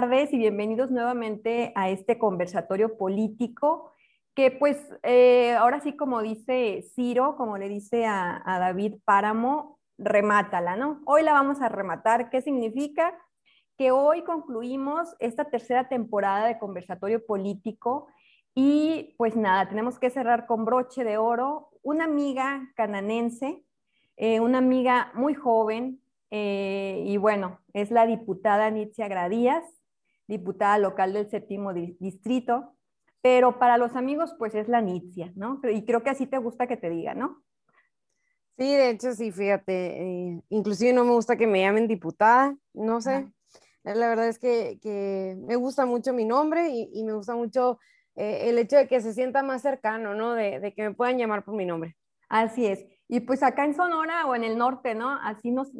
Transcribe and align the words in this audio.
tardes 0.00 0.32
y 0.32 0.38
bienvenidos 0.38 0.90
nuevamente 0.90 1.72
a 1.74 1.90
este 1.90 2.18
conversatorio 2.18 2.96
político 2.96 3.92
que 4.34 4.50
pues 4.50 4.78
eh, 5.02 5.52
ahora 5.52 5.82
sí 5.82 5.94
como 5.94 6.22
dice 6.22 6.86
Ciro, 6.94 7.36
como 7.36 7.58
le 7.58 7.68
dice 7.68 8.06
a, 8.06 8.42
David 8.46 8.94
Páramo, 9.04 9.78
remátala, 9.98 10.74
¿no? 10.74 11.02
Hoy 11.04 11.22
la 11.22 11.34
vamos 11.34 11.60
a 11.60 11.68
rematar. 11.68 12.30
¿Qué 12.30 12.40
significa? 12.40 13.12
Que 13.76 13.90
hoy 13.90 14.24
concluimos 14.24 15.14
esta 15.18 15.44
tercera 15.44 15.86
temporada 15.90 16.46
de 16.46 16.58
conversatorio 16.58 17.26
político 17.26 18.06
y 18.54 19.14
pues 19.18 19.36
nada, 19.36 19.68
tenemos 19.68 19.98
que 19.98 20.08
cerrar 20.08 20.46
con 20.46 20.64
broche 20.64 21.04
de 21.04 21.18
oro 21.18 21.68
una 21.82 22.04
amiga 22.04 22.72
cananense, 22.74 23.66
eh, 24.16 24.40
una 24.40 24.58
amiga 24.58 25.12
muy 25.12 25.34
joven, 25.34 26.00
eh, 26.30 27.02
y 27.06 27.18
bueno, 27.18 27.58
es 27.74 27.90
la 27.90 28.06
diputada 28.06 28.70
Nitzia 28.70 29.06
Gradías, 29.08 29.64
diputada 30.30 30.78
local 30.78 31.12
del 31.12 31.28
séptimo 31.28 31.74
distrito, 31.74 32.74
pero 33.20 33.58
para 33.58 33.76
los 33.76 33.96
amigos 33.96 34.34
pues 34.38 34.54
es 34.54 34.68
la 34.68 34.80
Nitzia, 34.80 35.32
¿no? 35.36 35.60
Y 35.70 35.84
creo 35.84 36.02
que 36.02 36.10
así 36.10 36.26
te 36.26 36.38
gusta 36.38 36.66
que 36.66 36.78
te 36.78 36.88
diga, 36.88 37.14
¿no? 37.14 37.42
Sí, 38.56 38.64
de 38.64 38.90
hecho 38.90 39.12
sí, 39.12 39.32
fíjate, 39.32 40.02
eh, 40.02 40.42
inclusive 40.48 40.92
no 40.92 41.04
me 41.04 41.12
gusta 41.12 41.36
que 41.36 41.46
me 41.46 41.60
llamen 41.60 41.88
diputada, 41.88 42.56
no 42.72 43.00
sé, 43.00 43.30
la 43.82 44.08
verdad 44.08 44.28
es 44.28 44.38
que, 44.38 44.78
que, 44.80 45.36
me 45.46 45.56
gusta 45.56 45.84
mucho 45.86 46.12
mi 46.12 46.24
nombre 46.24 46.68
y, 46.70 46.90
y 46.92 47.04
me 47.04 47.14
gusta 47.14 47.34
mucho 47.34 47.78
el 48.14 48.58
hecho 48.58 48.76
de 48.76 48.86
que 48.86 49.00
se 49.00 49.14
sienta 49.14 49.42
más 49.42 49.62
cercano, 49.62 50.14
¿no? 50.14 50.34
De, 50.34 50.60
de 50.60 50.74
que 50.74 50.82
me 50.82 50.94
puedan 50.94 51.16
llamar 51.16 51.44
por 51.44 51.54
mi 51.54 51.64
nombre. 51.64 51.96
Así 52.28 52.66
es. 52.66 52.84
Y 53.08 53.20
pues 53.20 53.42
acá 53.42 53.64
en 53.64 53.74
Sonora 53.74 54.24
o 54.26 54.36
en 54.36 54.44
el 54.44 54.56
norte, 54.56 54.94
¿no? 54.94 55.18
Así 55.22 55.50
nos, 55.50 55.72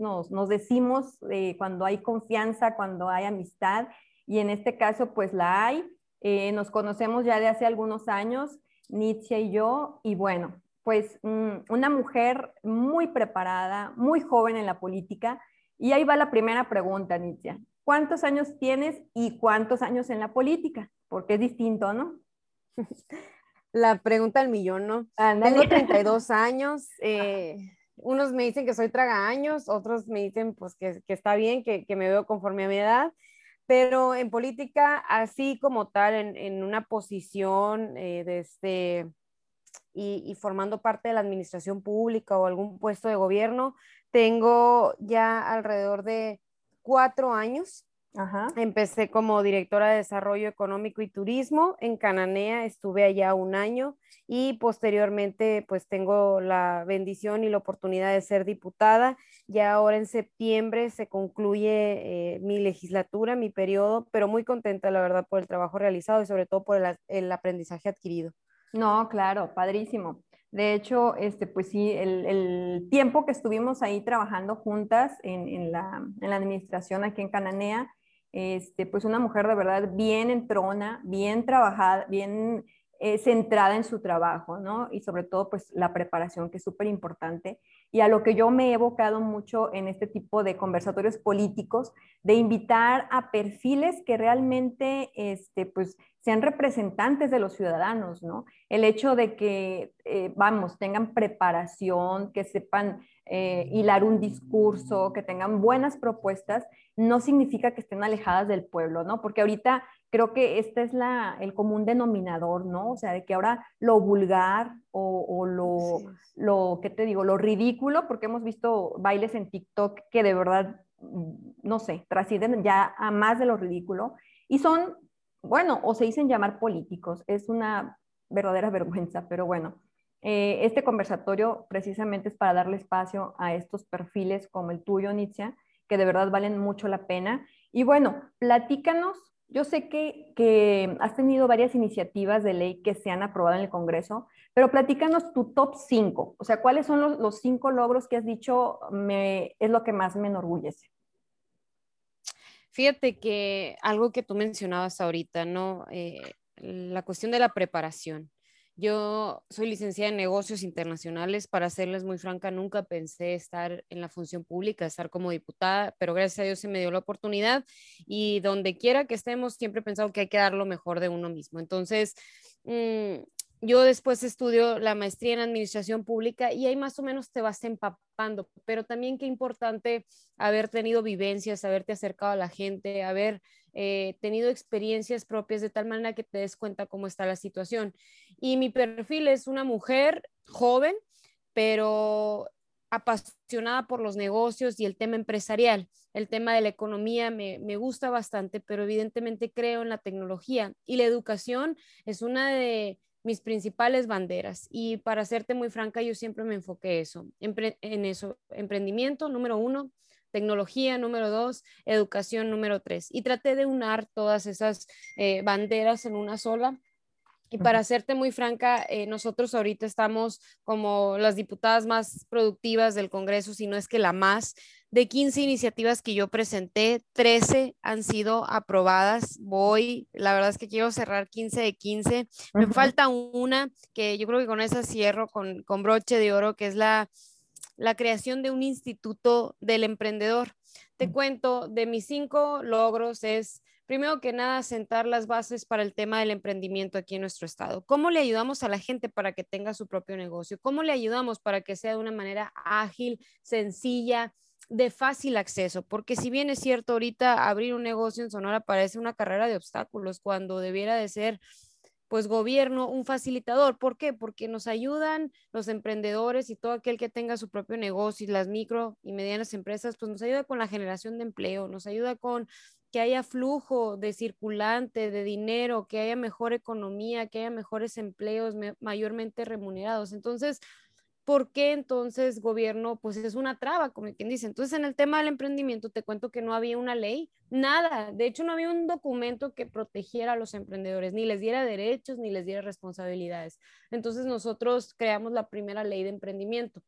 decimos 0.49 1.17
eh, 1.31 1.57
cuando 1.57 1.85
hay 1.85 1.99
confianza, 2.03 2.75
cuando 2.75 3.09
hay 3.09 3.25
amistad, 3.25 3.87
y 4.31 4.39
en 4.39 4.49
este 4.49 4.77
caso 4.77 5.13
pues 5.13 5.33
la 5.33 5.67
hay. 5.67 5.85
Eh, 6.21 6.53
nos 6.53 6.71
conocemos 6.71 7.25
ya 7.25 7.41
de 7.41 7.49
hace 7.49 7.67
algunos 7.67 8.07
años, 8.07 8.61
Nietzsche 8.89 9.41
y 9.41 9.51
yo, 9.51 10.01
y 10.05 10.15
bueno, 10.15 10.63
pues 10.85 11.19
mm, 11.25 11.65
una 11.69 11.91
mujer 11.91 12.55
muy 12.63 13.09
preparada, 13.09 13.93
muy 13.97 14.21
joven 14.21 14.57
en 14.57 14.67
la 14.67 14.79
política, 14.79 15.43
y 15.79 15.91
ahí 15.91 16.05
va 16.05 16.15
la 16.15 16.31
primera 16.31 16.69
pregunta, 16.69 17.19
Nietzsche. 17.19 17.59
¿Cuántos 17.83 18.23
años 18.23 18.57
tienes 18.61 19.03
y 19.15 19.37
cuántos 19.39 19.83
años 19.83 20.11
en 20.11 20.21
la 20.21 20.33
política? 20.33 20.93
Porque 21.09 21.35
es 21.35 21.41
distinto, 21.41 21.93
¿no? 21.93 22.15
la 23.73 23.97
pregunta 23.97 24.43
del 24.43 24.51
millón, 24.51 24.87
¿no? 24.87 25.09
Tengo 25.17 25.63
32 25.69 26.31
años, 26.31 26.89
eh, 27.03 27.57
unos 27.97 28.33
me 28.33 28.45
dicen 28.45 28.65
que 28.65 28.75
soy 28.75 28.91
traga 28.91 29.27
años, 29.27 29.69
otros 29.69 30.07
me 30.07 30.23
dicen 30.23 30.55
pues 30.55 30.77
que, 30.77 31.03
está 31.09 31.35
bien, 31.35 31.65
que, 31.65 31.85
me 31.97 32.09
veo 32.09 32.27
conforme 32.27 32.67
a 32.67 32.69
mi 32.69 32.77
edad, 32.77 33.13
pero 33.71 34.17
en 34.17 34.31
política, 34.31 34.97
así 34.97 35.57
como 35.61 35.87
tal, 35.91 36.15
en, 36.37 36.65
una 36.65 36.87
posición 36.87 37.97
eh, 37.97 38.25
de 38.25 38.41
este, 38.41 39.07
y, 39.95 40.25
y, 40.27 40.35
formando 40.35 40.83
parte 40.83 41.07
de 41.07 41.15
la 41.15 41.21
administración 41.21 41.81
pública 41.81 42.37
o 42.37 42.47
algún 42.47 42.81
puesto 42.81 43.07
de 43.07 43.15
gobierno, 43.15 43.77
tengo 44.11 44.97
ya 44.99 45.53
alrededor 45.53 46.03
de 46.03 46.41
cuatro 46.83 47.33
años 47.33 47.87
Empecé 48.57 49.09
como 49.09 49.43
directora 49.43 49.91
de 49.91 49.99
Desarrollo 49.99 50.49
Económico 50.49 51.01
y 51.01 51.09
Turismo 51.09 51.77
en 51.81 51.97
Cananea, 51.97 52.65
estuve 52.65 53.05
allá 53.05 53.35
un 53.35 53.55
año 53.55 53.97
y 54.27 54.55
posteriormente 54.55 55.65
pues 55.69 55.87
tengo 55.87 56.41
la 56.41 56.85
bendición 56.87 57.45
y 57.45 57.49
la 57.49 57.59
oportunidad 57.59 58.13
de 58.13 58.21
ser 58.21 58.45
diputada. 58.45 59.17
Ya 59.53 59.73
ahora 59.73 59.97
en 59.97 60.07
septiembre 60.07 60.91
se 60.91 61.09
concluye 61.09 62.37
eh, 62.37 62.39
mi 62.39 62.61
legislatura, 62.61 63.35
mi 63.35 63.51
periodo, 63.51 64.07
pero 64.13 64.29
muy 64.29 64.45
contenta 64.45 64.93
la 64.93 65.01
verdad 65.01 65.27
por 65.29 65.41
el 65.41 65.49
trabajo 65.49 65.77
realizado 65.77 66.23
y 66.23 66.27
sobre 66.27 66.47
todo 66.47 66.63
por 66.63 66.81
el, 67.09 67.33
aprendizaje 67.33 67.89
adquirido. 67.89 68.31
No, 68.73 69.09
claro, 69.09 69.53
padrísimo. 69.53 70.23
De 70.53 70.75
hecho, 70.75 71.17
este, 71.17 71.49
pues 71.49 71.69
sí, 71.69 71.91
el, 71.91 72.87
tiempo 72.93 73.27
que 73.27 73.33
estuvimos 73.33 73.83
ahí 73.83 74.03
trabajando 74.03 74.55
juntas 74.55 75.19
en, 75.25 75.73
la, 75.73 76.01
en, 76.21 76.31
la, 76.31 76.37
administración 76.37 77.03
aquí 77.03 77.21
en 77.21 77.31
Cananea, 77.31 77.93
este, 78.31 78.87
pues 78.87 79.05
una 79.05 79.19
mujer 79.19 79.49
de 79.49 79.57
verdad 79.57 79.91
bien 79.93 80.31
entrona, 80.31 81.01
bien 81.03 81.45
trabajada, 81.45 82.07
bien 82.09 82.65
eh, 83.03 83.17
centrada 83.17 83.77
en 83.77 83.85
su 83.85 84.01
trabajo, 84.01 84.59
¿no? 84.59 84.89
Y 84.93 85.01
sobre 85.01 85.25
todo, 85.25 85.49
pues 85.49 85.73
la 85.75 85.95
preparación, 85.95 86.51
que 86.51 86.59
es 86.59 86.63
súper 86.63 86.87
importante. 86.87 87.59
Y 87.91 88.01
a 88.01 88.09
lo 88.09 88.23
que 88.23 88.35
yo 88.35 88.51
me 88.51 88.69
he 88.69 88.73
evocado 88.75 89.21
mucho 89.21 89.73
en 89.73 89.89
este 89.89 90.07
tipo 90.07 90.45
de 90.45 90.59
conversatorios 90.59 91.17
políticos, 91.17 91.95
de 92.23 92.35
invitar 92.35 93.09
a 93.11 93.31
perfiles 93.31 94.03
que 94.05 94.19
realmente, 94.19 95.11
este, 95.15 95.65
pues, 95.65 95.97
sean 96.21 96.43
representantes 96.43 97.31
de 97.31 97.39
los 97.39 97.55
ciudadanos, 97.55 98.23
¿no? 98.23 98.45
El 98.69 98.85
hecho 98.85 99.17
de 99.17 99.37
que, 99.37 99.93
eh, 100.05 100.33
vamos, 100.37 100.79
tengan 100.79 101.15
preparación, 101.15 102.33
que 102.33 102.45
sepan 102.45 103.01
eh, 103.25 103.69
hilar 103.73 104.05
un 104.05 104.21
discurso, 104.21 105.13
que 105.13 105.23
tengan 105.23 105.63
buenas 105.63 105.97
propuestas, 105.97 106.67
no 106.97 107.21
significa 107.21 107.73
que 107.73 107.81
estén 107.81 108.05
alejadas 108.05 108.49
del 108.49 108.65
pueblo, 108.65 109.03
¿no? 109.03 109.23
Porque 109.23 109.41
ahorita 109.41 109.83
creo 110.11 110.35
que 110.35 110.59
este 110.59 110.83
es 110.83 110.93
la, 110.93 111.39
el 111.41 111.55
común 111.55 111.87
denominador, 111.87 112.67
¿no? 112.67 112.91
O 112.91 112.97
sea, 112.97 113.13
de 113.13 113.25
que 113.25 113.35
ahora 113.35 113.67
lo 113.79 114.01
vulgar 114.01 114.73
o, 114.91 115.47
lo, 115.47 116.01
lo, 116.35 116.81
¿qué 116.83 116.91
te 116.91 117.07
digo? 117.07 117.25
Lo 117.25 117.39
ridículo, 117.39 118.07
porque 118.09 118.27
hemos 118.27 118.43
visto 118.43 118.97
bailes 118.99 119.35
en 119.35 119.49
TikTok 119.49 120.01
que 120.11 120.23
de 120.23 120.35
verdad, 120.35 120.81
mm, 121.01 121.33
no 121.63 121.79
sé, 121.79 122.05
trascienden 122.09 122.63
ya 122.63 122.95
a 122.99 123.11
más 123.11 123.39
de 123.39 123.47
lo 123.47 123.57
ridículo 123.57 124.15
y 124.49 124.59
son, 124.59 124.97
bueno, 125.43 125.81
o 125.83 125.95
se 125.95 126.05
dicen 126.05 126.29
llamar 126.29 126.59
políticos, 126.59 127.25
es 127.27 127.49
una 127.49 127.99
verdadera 128.29 128.71
vergüenza, 128.71 129.29
pero 129.29 129.47
bueno. 129.47 129.81
Eh, 130.23 130.67
este 130.67 130.85
conversatorio 130.85 131.67
precisamente 131.71 132.29
es 132.29 132.35
para 132.35 132.53
darle 132.53 132.77
espacio 132.77 133.35
a 133.39 133.55
estos 133.55 133.85
perfiles 133.87 134.49
como 134.49 134.71
el 134.71 134.83
tuyo, 134.83 135.13
Nitzia, 135.15 135.57
que 135.89 135.97
de 135.97 136.05
verdad 136.05 136.31
valen 136.31 136.59
mucho 136.59 136.89
la 136.89 137.07
pena. 137.07 137.47
Y 137.73 137.85
bueno, 137.85 138.21
platícanos, 138.39 139.17
yo 139.49 139.65
sé 139.65 139.89
que, 139.89 140.35
que 140.37 140.97
has 141.01 141.17
tenido 141.17 141.49
varias 141.49 141.75
iniciativas 141.75 142.45
de 142.45 142.53
ley 142.53 142.83
que 142.83 142.95
se 142.95 143.11
han 143.11 143.23
aprobado 143.23 143.57
en 143.57 143.63
el 143.63 143.71
Congreso, 143.71 144.29
pero 144.53 144.71
platícanos 144.71 145.33
tu 145.33 145.53
top 145.55 145.75
5, 145.75 146.35
o 146.39 146.45
sea, 146.45 146.61
¿cuáles 146.61 146.87
son 146.87 147.01
los, 147.01 147.19
los 147.19 147.41
cinco 147.41 147.71
logros 147.71 148.09
que 148.09 148.17
has 148.17 148.25
dicho 148.25 148.81
me, 148.91 149.57
es 149.59 149.71
lo 149.71 149.85
que 149.85 149.93
más 149.93 150.17
me 150.17 150.29
enorgullece? 150.29 150.91
Fíjate 152.73 153.19
que 153.19 153.77
algo 153.83 154.13
que 154.13 154.23
tú 154.23 154.35
mencionabas 154.35 155.01
ahorita, 155.01 155.45
¿no? 155.45 155.87
Eh, 155.91 156.35
la 156.57 157.03
cuestión 157.03 157.33
de 157.33 157.39
la 157.39 157.53
preparación. 157.53 158.31
Yo 158.77 159.45
soy 159.51 159.69
licenciada 159.69 160.11
en 160.11 160.17
negocios 160.17 160.63
internacionales. 160.63 161.47
Para 161.47 161.69
serles 161.69 162.03
muy 162.03 162.17
franca, 162.17 162.51
nunca 162.51 162.83
pensé 162.83 163.35
estar 163.35 163.85
en 163.91 164.01
la 164.01 164.09
función 164.09 164.43
pública, 164.43 164.87
estar 164.87 165.11
como 165.11 165.31
diputada, 165.31 165.95
pero 165.99 166.15
gracias 166.15 166.39
a 166.39 166.43
Dios 166.45 166.61
se 166.61 166.69
me 166.69 166.81
dio 166.81 166.91
la 166.91 167.01
oportunidad 167.01 167.65
y 168.07 168.41
donde 168.41 168.79
quiera 168.79 169.07
que 169.07 169.15
estemos, 169.15 169.55
siempre 169.55 169.81
he 169.81 169.85
pensado 169.85 170.13
que 170.13 170.21
hay 170.21 170.29
que 170.29 170.39
dar 170.39 170.55
lo 170.55 170.65
mejor 170.65 171.01
de 171.01 171.11
uno 171.11 171.29
mismo. 171.29 171.61
Entonces, 171.61 172.15
mm, 172.65 173.17
yo 173.61 173.83
después 173.83 174.23
estudio 174.23 174.79
la 174.79 174.95
maestría 174.95 175.35
en 175.35 175.41
administración 175.41 176.05
pública 176.05 176.53
y 176.53 176.67
ahí 176.67 176.77
más 176.77 176.99
o 176.99 177.03
menos 177.03 177.31
te 177.31 177.43
vas 177.43 177.63
empapando, 177.65 178.49
pero 178.65 178.85
también 178.85 179.19
qué 179.19 179.27
importante 179.27 180.07
haber 180.39 180.69
tenido 180.69 181.03
vivencias, 181.03 181.65
haberte 181.65 181.93
acercado 181.93 182.33
a 182.33 182.37
la 182.37 182.49
gente, 182.49 183.03
haber 183.03 183.43
eh, 183.75 184.17
tenido 184.21 184.49
experiencias 184.49 185.27
propias 185.27 185.61
de 185.61 185.71
tal 185.71 185.87
manera 185.87 186.15
que 186.15 186.25
te 186.25 186.39
des 186.39 186.57
cuenta 186.57 186.87
cómo 186.87 187.07
está 187.07 187.27
la 187.27 187.37
situación. 187.37 187.95
Y 188.41 188.57
mi 188.57 188.71
perfil 188.71 189.29
es 189.29 189.47
una 189.47 189.65
mujer 189.65 190.23
joven, 190.47 190.95
pero 191.53 192.49
apasionada 192.89 193.87
por 193.87 194.01
los 194.01 194.17
negocios 194.17 194.81
y 194.81 194.87
el 194.87 194.97
tema 194.97 195.17
empresarial. 195.17 195.89
El 196.13 196.29
tema 196.29 196.55
de 196.55 196.63
la 196.63 196.71
economía 196.71 197.31
me, 197.31 197.59
me, 197.61 197.77
gusta 197.77 198.11
bastante, 198.11 198.59
pero 198.59 198.83
evidentemente 198.83 199.53
creo 199.53 199.83
en 199.83 199.91
la 199.91 199.99
tecnología 199.99 200.73
y 200.87 200.97
la 200.97 201.05
educación 201.05 201.77
es 202.05 202.23
una 202.23 202.51
de 202.53 202.99
mis 203.23 203.41
principales 203.41 204.07
banderas. 204.07 204.67
Y 204.71 204.99
para 204.99 205.25
serte 205.25 205.55
muy 205.55 205.71
franca, 205.71 206.03
yo 206.03 206.15
siempre 206.15 206.45
me 206.45 206.55
enfoqué 206.55 207.01
eso, 207.01 207.27
en 207.41 208.05
eso, 208.05 208.39
emprendimiento 208.51 209.29
número 209.29 209.57
uno, 209.57 209.91
tecnología 210.31 210.99
número 210.99 211.31
dos, 211.31 211.65
educación 211.85 212.51
número 212.51 212.81
tres. 212.81 213.09
Y 213.11 213.23
traté 213.23 213.57
de 213.57 213.67
unar 213.67 214.07
todas 214.07 214.47
esas 214.47 214.87
eh, 215.17 215.43
banderas 215.43 216.05
en 216.07 216.17
una 216.17 216.39
sola. 216.39 216.81
Y 217.51 217.59
para 217.59 217.83
serte 217.85 218.15
muy 218.15 218.31
franca, 218.31 218.87
eh, 218.89 219.07
nosotros 219.07 219.55
ahorita 219.55 219.85
estamos 219.85 220.41
como 220.63 221.19
las 221.19 221.37
diputadas 221.37 221.85
más 221.85 222.25
productivas 222.29 222.95
del 222.95 223.11
Congreso, 223.11 223.55
si 223.55 223.67
no 223.67 223.77
es 223.77 223.89
que 223.89 223.99
la 223.99 224.13
más. 224.13 224.55
De 224.93 225.09
15 225.09 225.43
iniciativas 225.43 226.01
que 226.01 226.15
yo 226.15 226.29
presenté, 226.29 227.03
13 227.13 227.77
han 227.83 228.03
sido 228.03 228.49
aprobadas. 228.49 229.39
Voy, 229.41 230.09
la 230.13 230.33
verdad 230.33 230.51
es 230.51 230.59
que 230.59 230.69
quiero 230.69 230.91
cerrar 230.93 231.29
15 231.29 231.61
de 231.61 231.73
15. 231.75 232.29
Me 232.55 232.67
falta 232.69 233.09
una 233.09 233.71
que 233.95 234.17
yo 234.17 234.27
creo 234.27 234.39
que 234.39 234.47
con 234.47 234.61
esa 234.61 234.83
cierro 234.83 235.29
con, 235.29 235.63
con 235.65 235.83
broche 235.83 236.19
de 236.19 236.33
oro, 236.33 236.55
que 236.55 236.67
es 236.67 236.75
la 236.77 237.11
la 237.81 237.95
creación 237.95 238.43
de 238.43 238.51
un 238.51 238.63
instituto 238.63 239.57
del 239.61 239.85
emprendedor. 239.85 240.55
Te 240.99 241.11
cuento, 241.11 241.67
de 241.67 241.87
mis 241.87 242.07
cinco 242.07 242.63
logros 242.63 243.25
es 243.25 243.63
primero 243.91 244.21
que 244.21 244.33
nada, 244.33 244.63
sentar 244.63 245.05
las 245.05 245.27
bases 245.27 245.65
para 245.65 245.83
el 245.83 245.95
tema 245.95 246.21
del 246.21 246.31
emprendimiento 246.31 246.97
aquí 246.97 247.17
en 247.17 247.23
nuestro 247.23 247.45
estado. 247.45 247.85
¿Cómo 247.85 248.13
le 248.13 248.21
ayudamos 248.21 248.63
a 248.63 248.69
la 248.69 248.79
gente 248.79 249.09
para 249.09 249.33
que 249.33 249.43
tenga 249.43 249.75
su 249.75 249.89
propio 249.89 250.17
negocio? 250.17 250.61
¿Cómo 250.61 250.85
le 250.85 250.93
ayudamos 250.93 251.41
para 251.41 251.63
que 251.63 251.75
sea 251.75 251.95
de 251.95 251.97
una 251.99 252.13
manera 252.13 252.53
ágil, 252.55 253.19
sencilla? 253.43 254.33
de 254.69 254.91
fácil 254.91 255.37
acceso, 255.37 255.83
porque 255.83 256.15
si 256.15 256.31
bien 256.31 256.49
es 256.49 256.61
cierto, 256.61 256.93
ahorita 256.93 257.49
abrir 257.49 257.75
un 257.75 257.83
negocio 257.83 258.23
en 258.23 258.31
Sonora 258.31 258.61
parece 258.61 259.01
una 259.01 259.15
carrera 259.15 259.49
de 259.49 259.57
obstáculos 259.57 260.21
cuando 260.21 260.61
debiera 260.61 260.95
de 260.95 261.09
ser 261.09 261.41
pues 262.07 262.29
gobierno 262.29 262.89
un 262.89 263.05
facilitador. 263.05 263.79
¿Por 263.79 263.97
qué? 263.97 264.13
Porque 264.13 264.47
nos 264.47 264.69
ayudan 264.69 265.33
los 265.53 265.67
emprendedores 265.67 266.51
y 266.51 266.57
todo 266.57 266.71
aquel 266.71 266.99
que 266.99 267.09
tenga 267.09 267.37
su 267.37 267.49
propio 267.49 267.79
negocio 267.79 268.25
y 268.25 268.31
las 268.31 268.47
micro 268.47 268.97
y 269.03 269.13
medianas 269.13 269.55
empresas, 269.55 269.97
pues 269.99 270.11
nos 270.13 270.23
ayuda 270.23 270.45
con 270.45 270.59
la 270.59 270.69
generación 270.69 271.19
de 271.19 271.25
empleo, 271.25 271.67
nos 271.67 271.89
ayuda 271.89 272.15
con 272.15 272.49
que 272.91 273.01
haya 273.01 273.23
flujo 273.23 273.97
de 273.97 274.13
circulante, 274.13 275.11
de 275.11 275.25
dinero, 275.25 275.87
que 275.87 276.01
haya 276.01 276.17
mejor 276.17 276.53
economía, 276.53 277.29
que 277.29 277.41
haya 277.41 277.51
mejores 277.51 277.97
empleos 277.99 278.55
mayormente 278.81 279.45
remunerados. 279.45 280.13
Entonces, 280.13 280.61
¿por 281.25 281.53
qué 281.53 281.73
entonces 281.73 282.41
gobierno 282.41 282.97
pues 282.97 283.17
es 283.17 283.35
una 283.37 283.59
traba, 283.59 283.91
como 283.91 284.13
quien 284.15 284.29
dice? 284.29 284.47
Entonces 284.47 284.77
en 284.79 284.85
el 284.85 284.97
tema 284.97 285.19
del 285.19 285.29
emprendimiento 285.29 285.91
te 285.91 286.03
cuento 286.03 286.31
que 286.31 286.43
no 286.43 286.55
había 286.55 286.77
una 286.77 286.95
ley, 286.97 287.31
nada, 287.51 288.11
de 288.13 288.27
hecho 288.27 288.43
no 288.43 288.53
había 288.53 288.71
un 288.71 288.87
documento 288.89 289.55
que 289.55 289.67
protegiera 289.67 290.33
a 290.33 290.37
los 290.37 290.55
emprendedores, 290.55 291.13
ni 291.13 291.27
les 291.27 291.41
diera 291.41 291.65
derechos, 291.65 292.19
ni 292.19 292.31
les 292.31 292.47
diera 292.47 292.63
responsabilidades. 292.63 293.61
Entonces 293.93 294.27
nosotros 294.27 294.95
creamos 294.95 295.33
la 295.33 295.49
primera 295.49 295.85
ley 295.85 296.03
de 296.03 296.09
emprendimiento. 296.09 296.83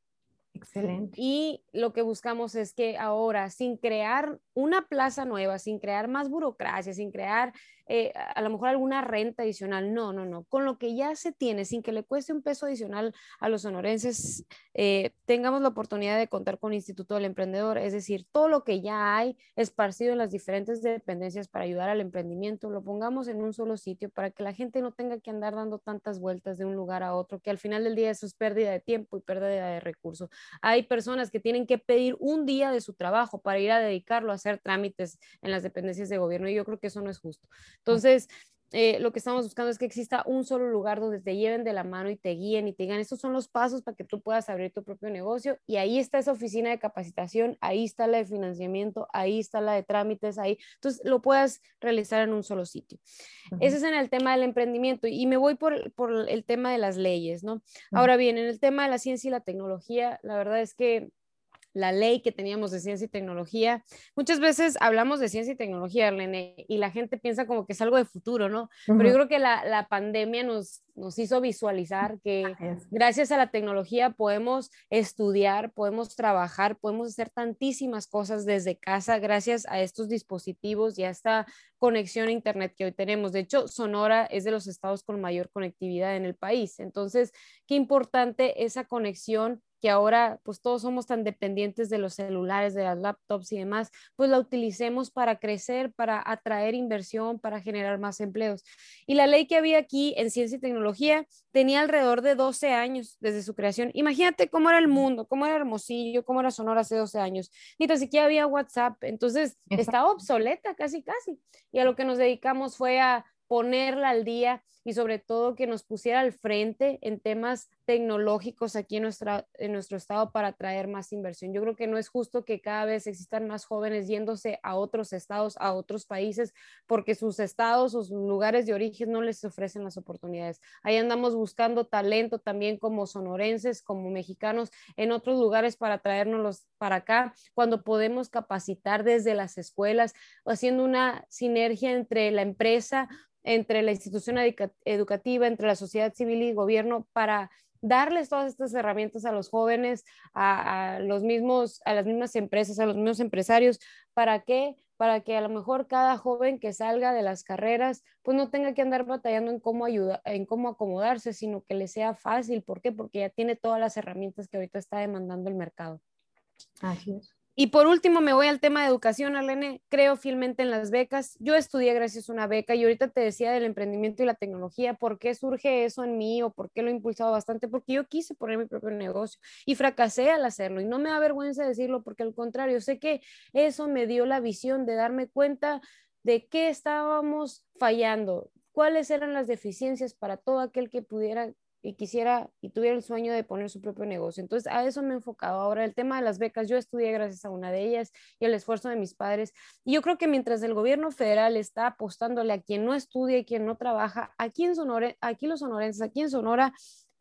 Excelente. 0.54 1.14
Y 1.16 1.64
lo 1.72 1.92
que 1.92 2.02
buscamos 2.02 2.54
es 2.54 2.74
que 2.74 2.98
ahora, 2.98 3.50
sin 3.50 3.76
crear 3.76 4.38
una 4.54 4.86
plaza 4.86 5.24
nueva, 5.24 5.58
sin 5.58 5.78
crear 5.78 6.08
más 6.08 6.28
burocracia, 6.28 6.92
sin 6.92 7.10
crear 7.10 7.52
eh, 7.94 8.10
a 8.14 8.40
lo 8.40 8.48
mejor 8.48 8.70
alguna 8.70 9.02
renta 9.02 9.42
adicional. 9.42 9.92
No, 9.92 10.14
no, 10.14 10.24
no. 10.24 10.44
Con 10.44 10.64
lo 10.64 10.78
que 10.78 10.96
ya 10.96 11.14
se 11.14 11.30
tiene, 11.30 11.66
sin 11.66 11.82
que 11.82 11.92
le 11.92 12.04
cueste 12.04 12.32
un 12.32 12.40
peso 12.40 12.64
adicional 12.64 13.14
a 13.38 13.50
los 13.50 13.62
sonorenses, 13.62 14.46
eh, 14.72 15.10
tengamos 15.26 15.60
la 15.60 15.68
oportunidad 15.68 16.16
de 16.16 16.26
contar 16.26 16.58
con 16.58 16.72
el 16.72 16.76
Instituto 16.76 17.16
del 17.16 17.26
Emprendedor, 17.26 17.76
es 17.76 17.92
decir, 17.92 18.26
todo 18.32 18.48
lo 18.48 18.64
que 18.64 18.80
ya 18.80 19.14
hay 19.14 19.36
esparcido 19.56 20.12
en 20.12 20.18
las 20.18 20.30
diferentes 20.30 20.80
dependencias 20.80 21.48
para 21.48 21.66
ayudar 21.66 21.90
al 21.90 22.00
emprendimiento, 22.00 22.70
lo 22.70 22.82
pongamos 22.82 23.28
en 23.28 23.42
un 23.42 23.52
solo 23.52 23.76
sitio 23.76 24.08
para 24.08 24.30
que 24.30 24.42
la 24.42 24.54
gente 24.54 24.80
no 24.80 24.92
tenga 24.92 25.20
que 25.20 25.28
andar 25.28 25.54
dando 25.54 25.78
tantas 25.78 26.18
vueltas 26.18 26.56
de 26.56 26.64
un 26.64 26.74
lugar 26.74 27.02
a 27.02 27.14
otro, 27.14 27.40
que 27.40 27.50
al 27.50 27.58
final 27.58 27.84
del 27.84 27.94
día 27.94 28.10
eso 28.10 28.24
es 28.24 28.32
pérdida 28.32 28.70
de 28.70 28.80
tiempo 28.80 29.18
y 29.18 29.20
pérdida 29.20 29.68
de 29.68 29.80
recursos. 29.80 30.30
Hay 30.62 30.84
personas 30.84 31.30
que 31.30 31.40
tienen 31.40 31.66
que 31.66 31.76
pedir 31.76 32.16
un 32.20 32.46
día 32.46 32.70
de 32.70 32.80
su 32.80 32.94
trabajo 32.94 33.42
para 33.42 33.58
ir 33.58 33.70
a 33.70 33.80
dedicarlo 33.80 34.32
a 34.32 34.36
hacer 34.36 34.60
trámites 34.60 35.18
en 35.42 35.50
las 35.50 35.62
dependencias 35.62 36.08
de 36.08 36.16
gobierno 36.16 36.48
y 36.48 36.54
yo 36.54 36.64
creo 36.64 36.78
que 36.78 36.86
eso 36.86 37.02
no 37.02 37.10
es 37.10 37.18
justo. 37.18 37.46
Entonces, 37.84 38.28
eh, 38.72 38.98
lo 39.00 39.12
que 39.12 39.18
estamos 39.18 39.44
buscando 39.44 39.70
es 39.70 39.76
que 39.76 39.84
exista 39.84 40.22
un 40.26 40.44
solo 40.44 40.70
lugar 40.70 40.98
donde 40.98 41.20
te 41.20 41.36
lleven 41.36 41.62
de 41.62 41.74
la 41.74 41.84
mano 41.84 42.08
y 42.08 42.16
te 42.16 42.30
guíen 42.30 42.68
y 42.68 42.72
te 42.72 42.84
digan, 42.84 43.00
estos 43.00 43.20
son 43.20 43.34
los 43.34 43.48
pasos 43.48 43.82
para 43.82 43.94
que 43.94 44.04
tú 44.04 44.22
puedas 44.22 44.48
abrir 44.48 44.72
tu 44.72 44.82
propio 44.82 45.10
negocio. 45.10 45.58
Y 45.66 45.76
ahí 45.76 45.98
está 45.98 46.18
esa 46.18 46.32
oficina 46.32 46.70
de 46.70 46.78
capacitación, 46.78 47.58
ahí 47.60 47.84
está 47.84 48.06
la 48.06 48.18
de 48.18 48.24
financiamiento, 48.24 49.08
ahí 49.12 49.40
está 49.40 49.60
la 49.60 49.74
de 49.74 49.82
trámites, 49.82 50.38
ahí. 50.38 50.58
Entonces, 50.76 51.02
lo 51.04 51.20
puedas 51.20 51.60
realizar 51.80 52.22
en 52.22 52.32
un 52.32 52.42
solo 52.42 52.64
sitio. 52.64 52.98
Ese 53.60 53.76
es 53.76 53.82
en 53.82 53.94
el 53.94 54.08
tema 54.08 54.32
del 54.32 54.42
emprendimiento. 54.42 55.06
Y 55.06 55.26
me 55.26 55.36
voy 55.36 55.54
por, 55.54 55.92
por 55.92 56.28
el 56.28 56.44
tema 56.44 56.72
de 56.72 56.78
las 56.78 56.96
leyes, 56.96 57.44
¿no? 57.44 57.62
Ahora 57.90 58.16
bien, 58.16 58.38
en 58.38 58.46
el 58.46 58.58
tema 58.58 58.84
de 58.84 58.90
la 58.90 58.98
ciencia 58.98 59.28
y 59.28 59.32
la 59.32 59.40
tecnología, 59.40 60.18
la 60.22 60.36
verdad 60.36 60.60
es 60.60 60.74
que 60.74 61.10
la 61.72 61.92
ley 61.92 62.20
que 62.20 62.32
teníamos 62.32 62.70
de 62.70 62.80
ciencia 62.80 63.04
y 63.04 63.08
tecnología. 63.08 63.84
Muchas 64.16 64.40
veces 64.40 64.76
hablamos 64.80 65.20
de 65.20 65.28
ciencia 65.28 65.54
y 65.54 65.56
tecnología, 65.56 66.10
Lene, 66.10 66.64
y 66.68 66.78
la 66.78 66.90
gente 66.90 67.18
piensa 67.18 67.46
como 67.46 67.66
que 67.66 67.72
es 67.72 67.80
algo 67.80 67.96
de 67.96 68.04
futuro, 68.04 68.48
¿no? 68.48 68.68
Pero 68.86 69.04
yo 69.04 69.14
creo 69.14 69.28
que 69.28 69.38
la, 69.38 69.64
la 69.64 69.88
pandemia 69.88 70.42
nos, 70.44 70.82
nos 70.94 71.18
hizo 71.18 71.40
visualizar 71.40 72.20
que 72.20 72.54
gracias 72.90 73.32
a 73.32 73.36
la 73.36 73.50
tecnología 73.50 74.10
podemos 74.10 74.70
estudiar, 74.90 75.72
podemos 75.72 76.14
trabajar, 76.16 76.76
podemos 76.76 77.08
hacer 77.08 77.30
tantísimas 77.30 78.06
cosas 78.06 78.44
desde 78.44 78.76
casa 78.78 79.18
gracias 79.18 79.66
a 79.68 79.80
estos 79.80 80.08
dispositivos 80.08 80.98
y 80.98 81.04
a 81.04 81.10
esta 81.10 81.46
conexión 81.78 82.28
a 82.28 82.32
Internet 82.32 82.74
que 82.76 82.84
hoy 82.84 82.92
tenemos. 82.92 83.32
De 83.32 83.40
hecho, 83.40 83.68
Sonora 83.68 84.26
es 84.26 84.44
de 84.44 84.50
los 84.50 84.66
estados 84.66 85.02
con 85.02 85.20
mayor 85.20 85.50
conectividad 85.50 86.16
en 86.16 86.24
el 86.24 86.34
país. 86.34 86.78
Entonces, 86.78 87.32
qué 87.66 87.74
importante 87.74 88.64
esa 88.64 88.84
conexión 88.84 89.62
que 89.82 89.90
ahora 89.90 90.38
pues 90.44 90.60
todos 90.60 90.82
somos 90.82 91.06
tan 91.06 91.24
dependientes 91.24 91.90
de 91.90 91.98
los 91.98 92.14
celulares, 92.14 92.72
de 92.72 92.84
las 92.84 92.96
laptops 92.96 93.50
y 93.50 93.58
demás, 93.58 93.90
pues 94.14 94.30
la 94.30 94.38
utilicemos 94.38 95.10
para 95.10 95.40
crecer, 95.40 95.92
para 95.92 96.22
atraer 96.24 96.76
inversión, 96.76 97.40
para 97.40 97.60
generar 97.60 97.98
más 97.98 98.20
empleos. 98.20 98.62
Y 99.06 99.16
la 99.16 99.26
ley 99.26 99.48
que 99.48 99.56
había 99.56 99.78
aquí 99.78 100.14
en 100.16 100.30
ciencia 100.30 100.56
y 100.56 100.60
tecnología 100.60 101.26
tenía 101.50 101.80
alrededor 101.80 102.22
de 102.22 102.36
12 102.36 102.70
años 102.70 103.16
desde 103.18 103.42
su 103.42 103.56
creación. 103.56 103.90
Imagínate 103.92 104.48
cómo 104.48 104.70
era 104.70 104.78
el 104.78 104.86
mundo, 104.86 105.26
cómo 105.26 105.46
era 105.46 105.56
Hermosillo, 105.56 106.24
cómo 106.24 106.38
era 106.38 106.52
Sonora 106.52 106.82
hace 106.82 106.94
12 106.94 107.18
años. 107.18 107.50
Ni 107.80 107.88
tan 107.88 107.98
siquiera 107.98 108.26
había 108.26 108.46
WhatsApp, 108.46 109.02
entonces 109.02 109.58
estaba 109.68 110.12
obsoleta 110.12 110.76
casi, 110.76 111.02
casi. 111.02 111.40
Y 111.72 111.80
a 111.80 111.84
lo 111.84 111.96
que 111.96 112.04
nos 112.04 112.18
dedicamos 112.18 112.76
fue 112.76 113.00
a 113.00 113.24
ponerla 113.48 114.10
al 114.10 114.24
día 114.24 114.62
y 114.84 114.94
sobre 114.94 115.18
todo 115.18 115.54
que 115.54 115.66
nos 115.66 115.84
pusiera 115.84 116.20
al 116.20 116.32
frente 116.32 116.98
en 117.02 117.20
temas 117.20 117.68
tecnológicos 117.84 118.76
aquí 118.76 118.96
en, 118.96 119.04
nuestra, 119.04 119.46
en 119.54 119.72
nuestro 119.72 119.96
estado 119.96 120.30
para 120.30 120.48
atraer 120.48 120.88
más 120.88 121.12
inversión. 121.12 121.52
Yo 121.52 121.60
creo 121.62 121.76
que 121.76 121.86
no 121.86 121.98
es 121.98 122.08
justo 122.08 122.44
que 122.44 122.60
cada 122.60 122.84
vez 122.84 123.06
existan 123.06 123.46
más 123.46 123.64
jóvenes 123.64 124.08
yéndose 124.08 124.60
a 124.62 124.76
otros 124.76 125.12
estados, 125.12 125.56
a 125.58 125.72
otros 125.72 126.06
países, 126.06 126.54
porque 126.86 127.14
sus 127.14 127.40
estados 127.40 127.94
o 127.94 128.04
sus 128.04 128.10
lugares 128.10 128.66
de 128.66 128.74
origen 128.74 129.10
no 129.10 129.22
les 129.22 129.44
ofrecen 129.44 129.84
las 129.84 129.96
oportunidades. 129.96 130.60
Ahí 130.82 130.96
andamos 130.96 131.34
buscando 131.34 131.86
talento 131.86 132.38
también 132.38 132.78
como 132.78 133.06
sonorenses, 133.06 133.82
como 133.82 134.10
mexicanos, 134.10 134.70
en 134.96 135.12
otros 135.12 135.38
lugares 135.38 135.76
para 135.76 135.98
traernos 135.98 136.66
para 136.78 136.96
acá, 136.96 137.34
cuando 137.54 137.82
podemos 137.82 138.28
capacitar 138.28 139.04
desde 139.04 139.34
las 139.34 139.58
escuelas, 139.58 140.14
haciendo 140.44 140.84
una 140.84 141.24
sinergia 141.28 141.92
entre 141.92 142.30
la 142.30 142.42
empresa, 142.42 143.08
entre 143.44 143.82
la 143.82 143.90
institución 143.92 144.36
educativa, 144.84 145.46
entre 145.46 145.66
la 145.66 145.76
sociedad 145.76 146.14
civil 146.14 146.42
y 146.42 146.52
gobierno 146.52 147.08
para 147.12 147.50
darles 147.82 148.28
todas 148.28 148.52
estas 148.52 148.72
herramientas 148.72 149.24
a 149.24 149.32
los 149.32 149.50
jóvenes, 149.50 150.04
a, 150.32 151.00
los 151.00 151.22
mismos, 151.22 151.82
a 151.84 151.92
las 151.92 152.06
mismas 152.06 152.34
empresas, 152.36 152.78
a 152.78 152.86
los 152.86 152.96
mismos 152.96 153.20
empresarios, 153.20 153.80
¿para 154.14 154.40
qué? 154.42 154.76
Para 154.96 155.20
que 155.20 155.36
a 155.36 155.40
lo 155.40 155.48
mejor 155.48 155.88
cada 155.88 156.16
joven 156.16 156.58
que 156.58 156.72
salga 156.72 157.12
de 157.12 157.22
las 157.22 157.42
carreras, 157.42 158.04
pues 158.22 158.36
no 158.36 158.50
tenga 158.50 158.72
que 158.72 158.82
andar 158.82 159.04
batallando 159.04 159.50
en 159.50 159.60
cómo 159.60 159.84
ayudar, 159.84 160.22
en 160.24 160.46
cómo 160.46 160.68
acomodarse, 160.68 161.32
sino 161.32 161.62
que 161.64 161.74
le 161.74 161.88
sea 161.88 162.14
fácil. 162.14 162.62
¿Por 162.62 162.80
qué? 162.80 162.92
Porque 162.92 163.18
ya 163.18 163.28
tiene 163.28 163.56
todas 163.56 163.80
las 163.80 163.96
herramientas 163.96 164.48
que 164.48 164.56
ahorita 164.56 164.78
está 164.78 164.98
demandando 164.98 165.50
el 165.50 165.56
mercado. 165.56 166.00
Así 166.80 167.12
es. 167.12 167.34
Y 167.54 167.66
por 167.66 167.86
último, 167.86 168.22
me 168.22 168.32
voy 168.32 168.46
al 168.46 168.60
tema 168.60 168.80
de 168.80 168.88
educación, 168.88 169.36
Arlene. 169.36 169.82
Creo 169.90 170.16
fielmente 170.16 170.62
en 170.62 170.70
las 170.70 170.90
becas. 170.90 171.36
Yo 171.38 171.54
estudié 171.54 171.92
gracias 171.92 172.28
a 172.28 172.32
una 172.32 172.46
beca 172.46 172.74
y 172.74 172.82
ahorita 172.82 173.08
te 173.08 173.20
decía 173.20 173.52
del 173.52 173.64
emprendimiento 173.64 174.22
y 174.22 174.26
la 174.26 174.34
tecnología. 174.34 174.94
¿Por 174.94 175.18
qué 175.18 175.34
surge 175.34 175.84
eso 175.84 176.02
en 176.02 176.16
mí 176.16 176.42
o 176.42 176.50
por 176.50 176.70
qué 176.70 176.80
lo 176.80 176.88
he 176.88 176.92
impulsado 176.92 177.30
bastante? 177.30 177.68
Porque 177.68 177.92
yo 177.92 178.06
quise 178.08 178.34
poner 178.34 178.56
mi 178.56 178.64
propio 178.64 178.90
negocio 178.90 179.38
y 179.66 179.74
fracasé 179.74 180.30
al 180.30 180.46
hacerlo. 180.46 180.80
Y 180.80 180.86
no 180.86 180.98
me 180.98 181.10
da 181.10 181.18
vergüenza 181.18 181.66
decirlo 181.66 182.02
porque 182.02 182.22
al 182.22 182.34
contrario, 182.34 182.80
sé 182.80 182.98
que 182.98 183.20
eso 183.52 183.86
me 183.86 184.06
dio 184.06 184.24
la 184.24 184.40
visión 184.40 184.86
de 184.86 184.94
darme 184.94 185.28
cuenta 185.28 185.82
de 186.22 186.46
qué 186.46 186.70
estábamos 186.70 187.66
fallando, 187.78 188.50
cuáles 188.72 189.10
eran 189.10 189.34
las 189.34 189.46
deficiencias 189.46 190.14
para 190.14 190.38
todo 190.38 190.60
aquel 190.60 190.88
que 190.88 191.02
pudiera 191.02 191.52
y 191.82 191.94
quisiera 191.94 192.48
y 192.60 192.70
tuviera 192.70 192.96
el 192.96 193.02
sueño 193.02 193.32
de 193.32 193.44
poner 193.44 193.68
su 193.68 193.80
propio 193.80 194.06
negocio. 194.06 194.40
Entonces, 194.40 194.72
a 194.72 194.84
eso 194.86 195.02
me 195.02 195.10
he 195.10 195.16
enfocado. 195.16 195.60
Ahora, 195.60 195.84
el 195.84 195.94
tema 195.94 196.16
de 196.16 196.22
las 196.22 196.38
becas, 196.38 196.68
yo 196.68 196.76
estudié 196.76 197.12
gracias 197.12 197.44
a 197.44 197.50
una 197.50 197.72
de 197.72 197.84
ellas 197.84 198.12
y 198.38 198.44
el 198.44 198.54
esfuerzo 198.54 198.88
de 198.88 198.96
mis 198.96 199.14
padres. 199.14 199.52
Y 199.84 199.94
yo 199.94 200.02
creo 200.02 200.16
que 200.16 200.28
mientras 200.28 200.62
el 200.62 200.74
gobierno 200.74 201.10
federal 201.10 201.56
está 201.56 201.88
apostándole 201.88 202.52
a 202.52 202.62
quien 202.62 202.84
no 202.84 202.94
estudia 202.94 203.38
y 203.38 203.44
quien 203.44 203.66
no 203.66 203.76
trabaja, 203.76 204.32
aquí 204.38 204.64
en 204.64 204.76
Sonora, 204.76 205.16
aquí 205.20 205.46
los 205.46 205.60
sonorenses, 205.60 206.02
aquí 206.02 206.22
en 206.22 206.30
Sonora, 206.30 206.72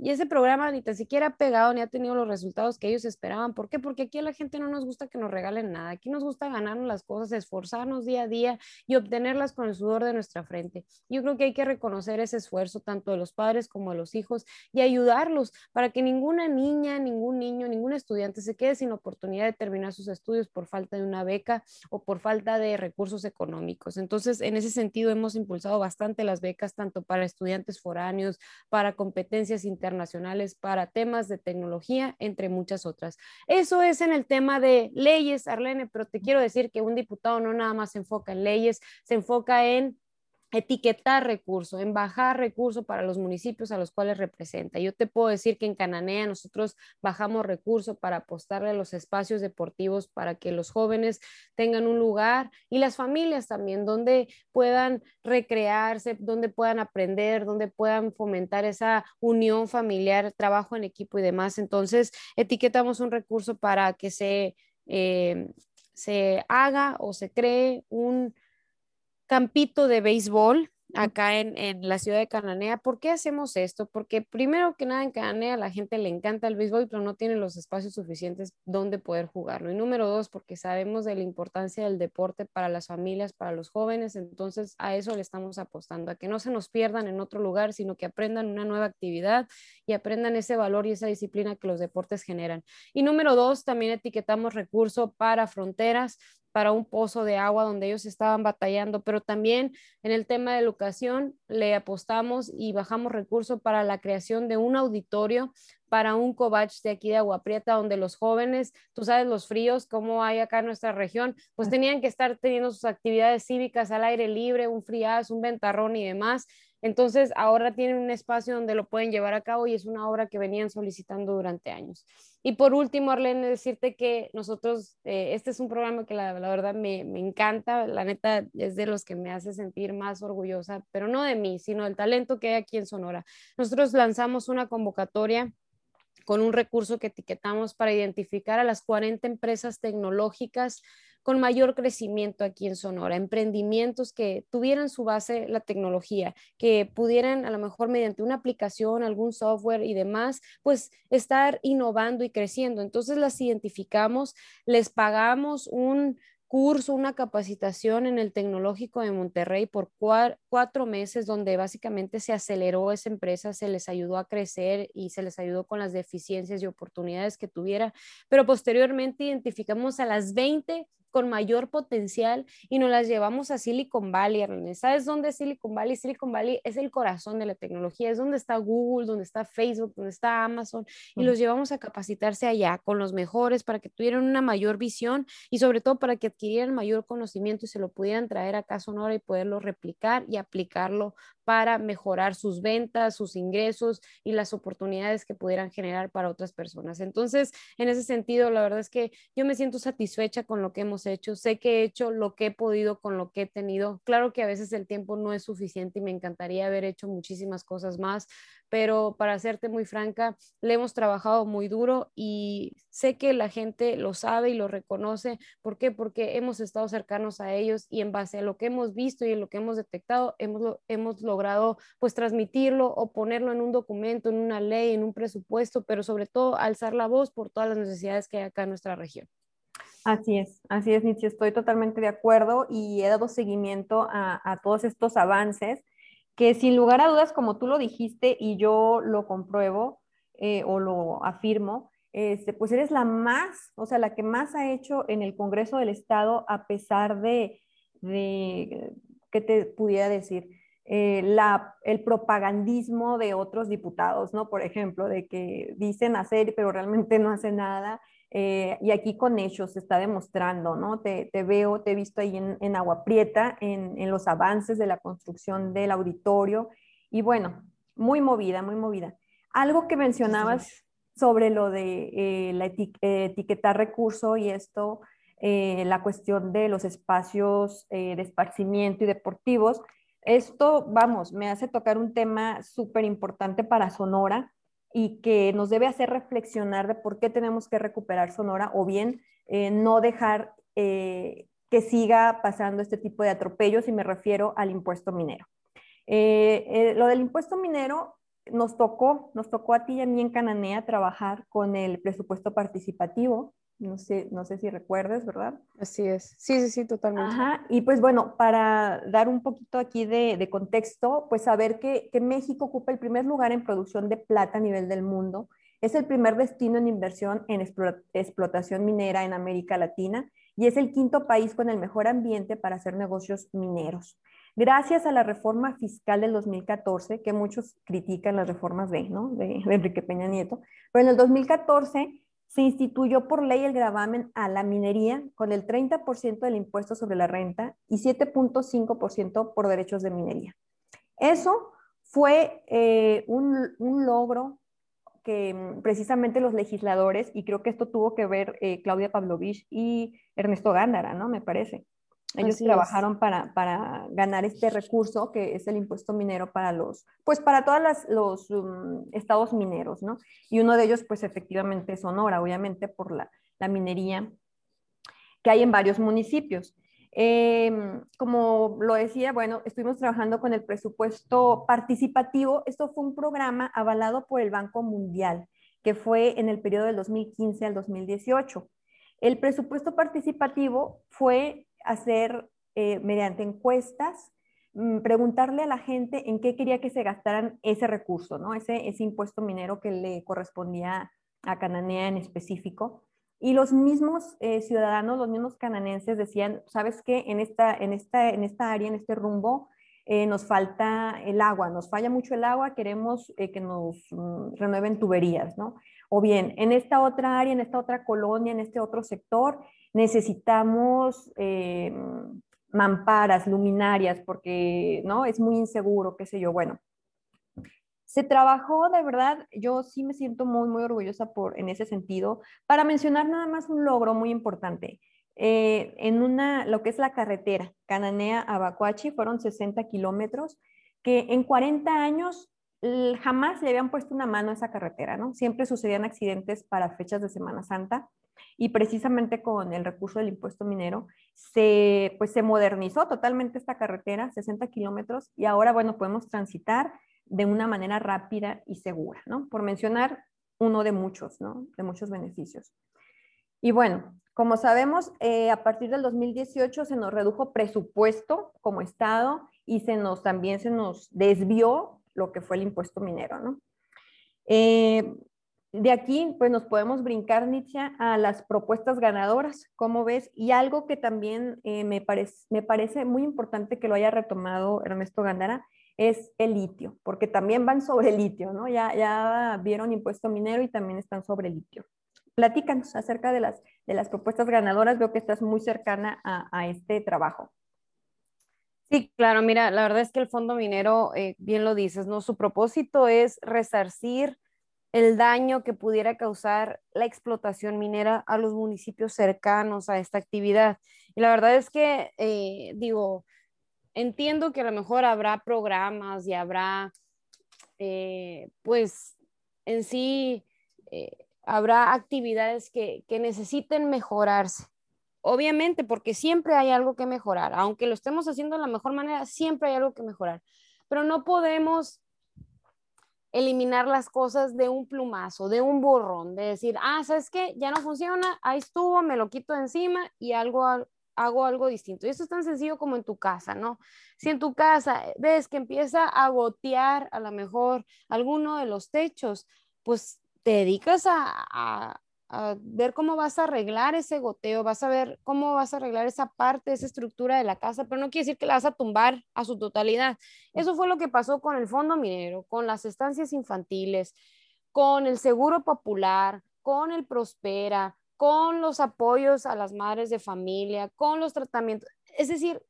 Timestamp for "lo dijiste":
237.67-238.36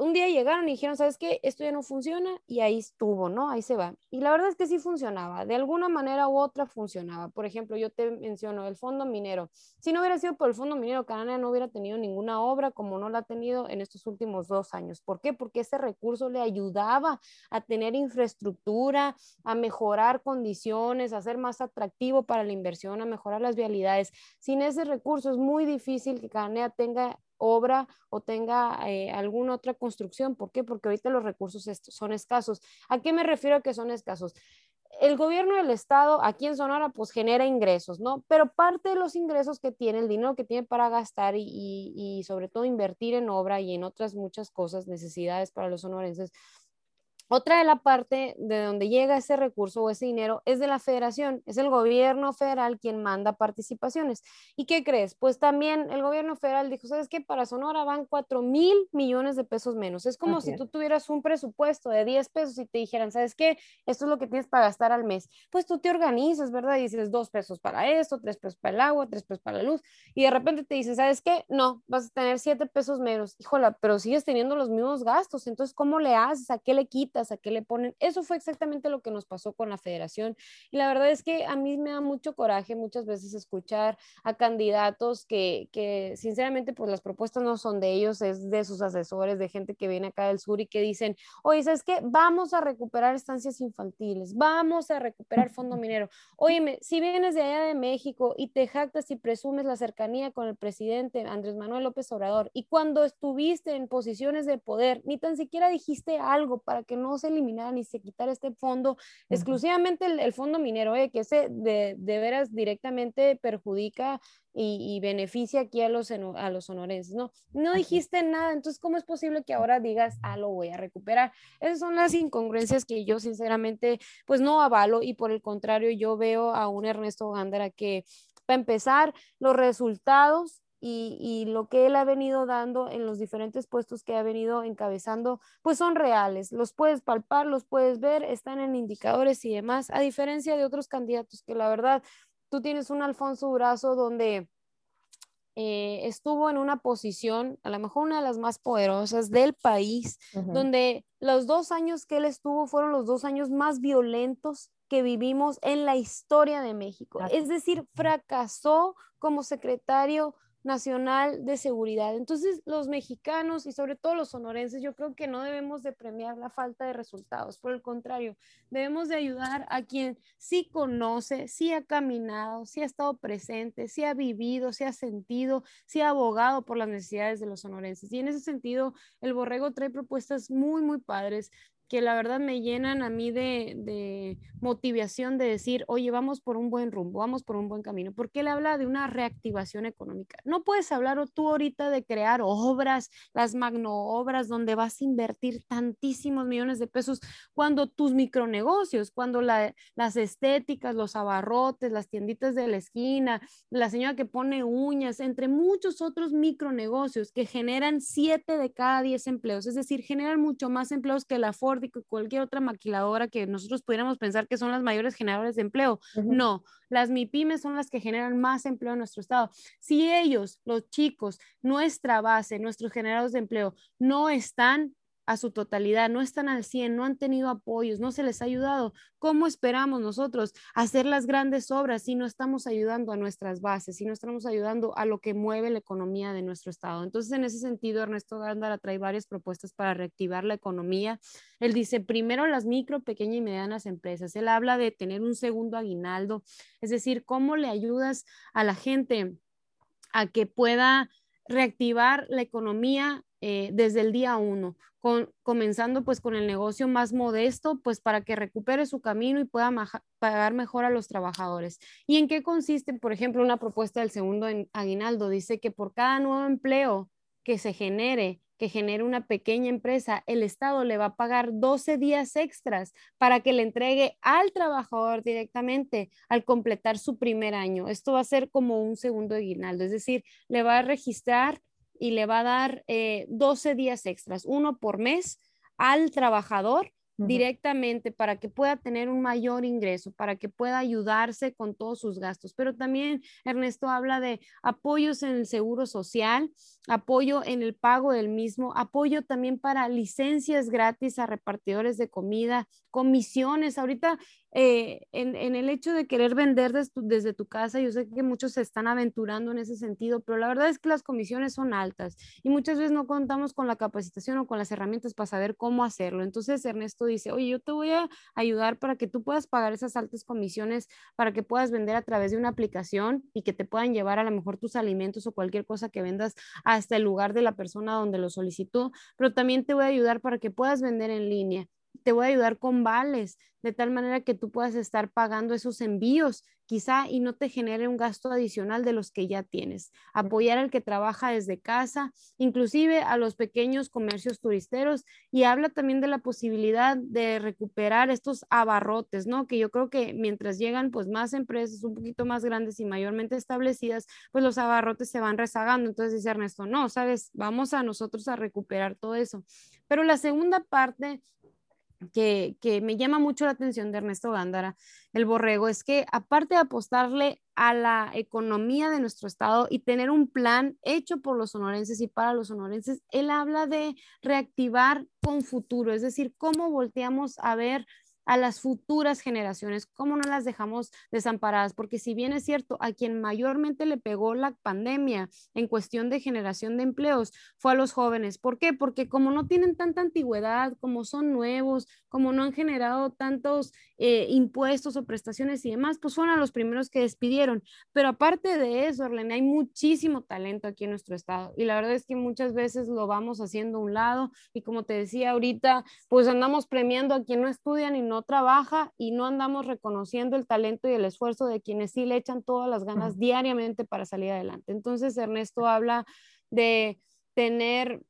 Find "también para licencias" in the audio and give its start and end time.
299.22-300.70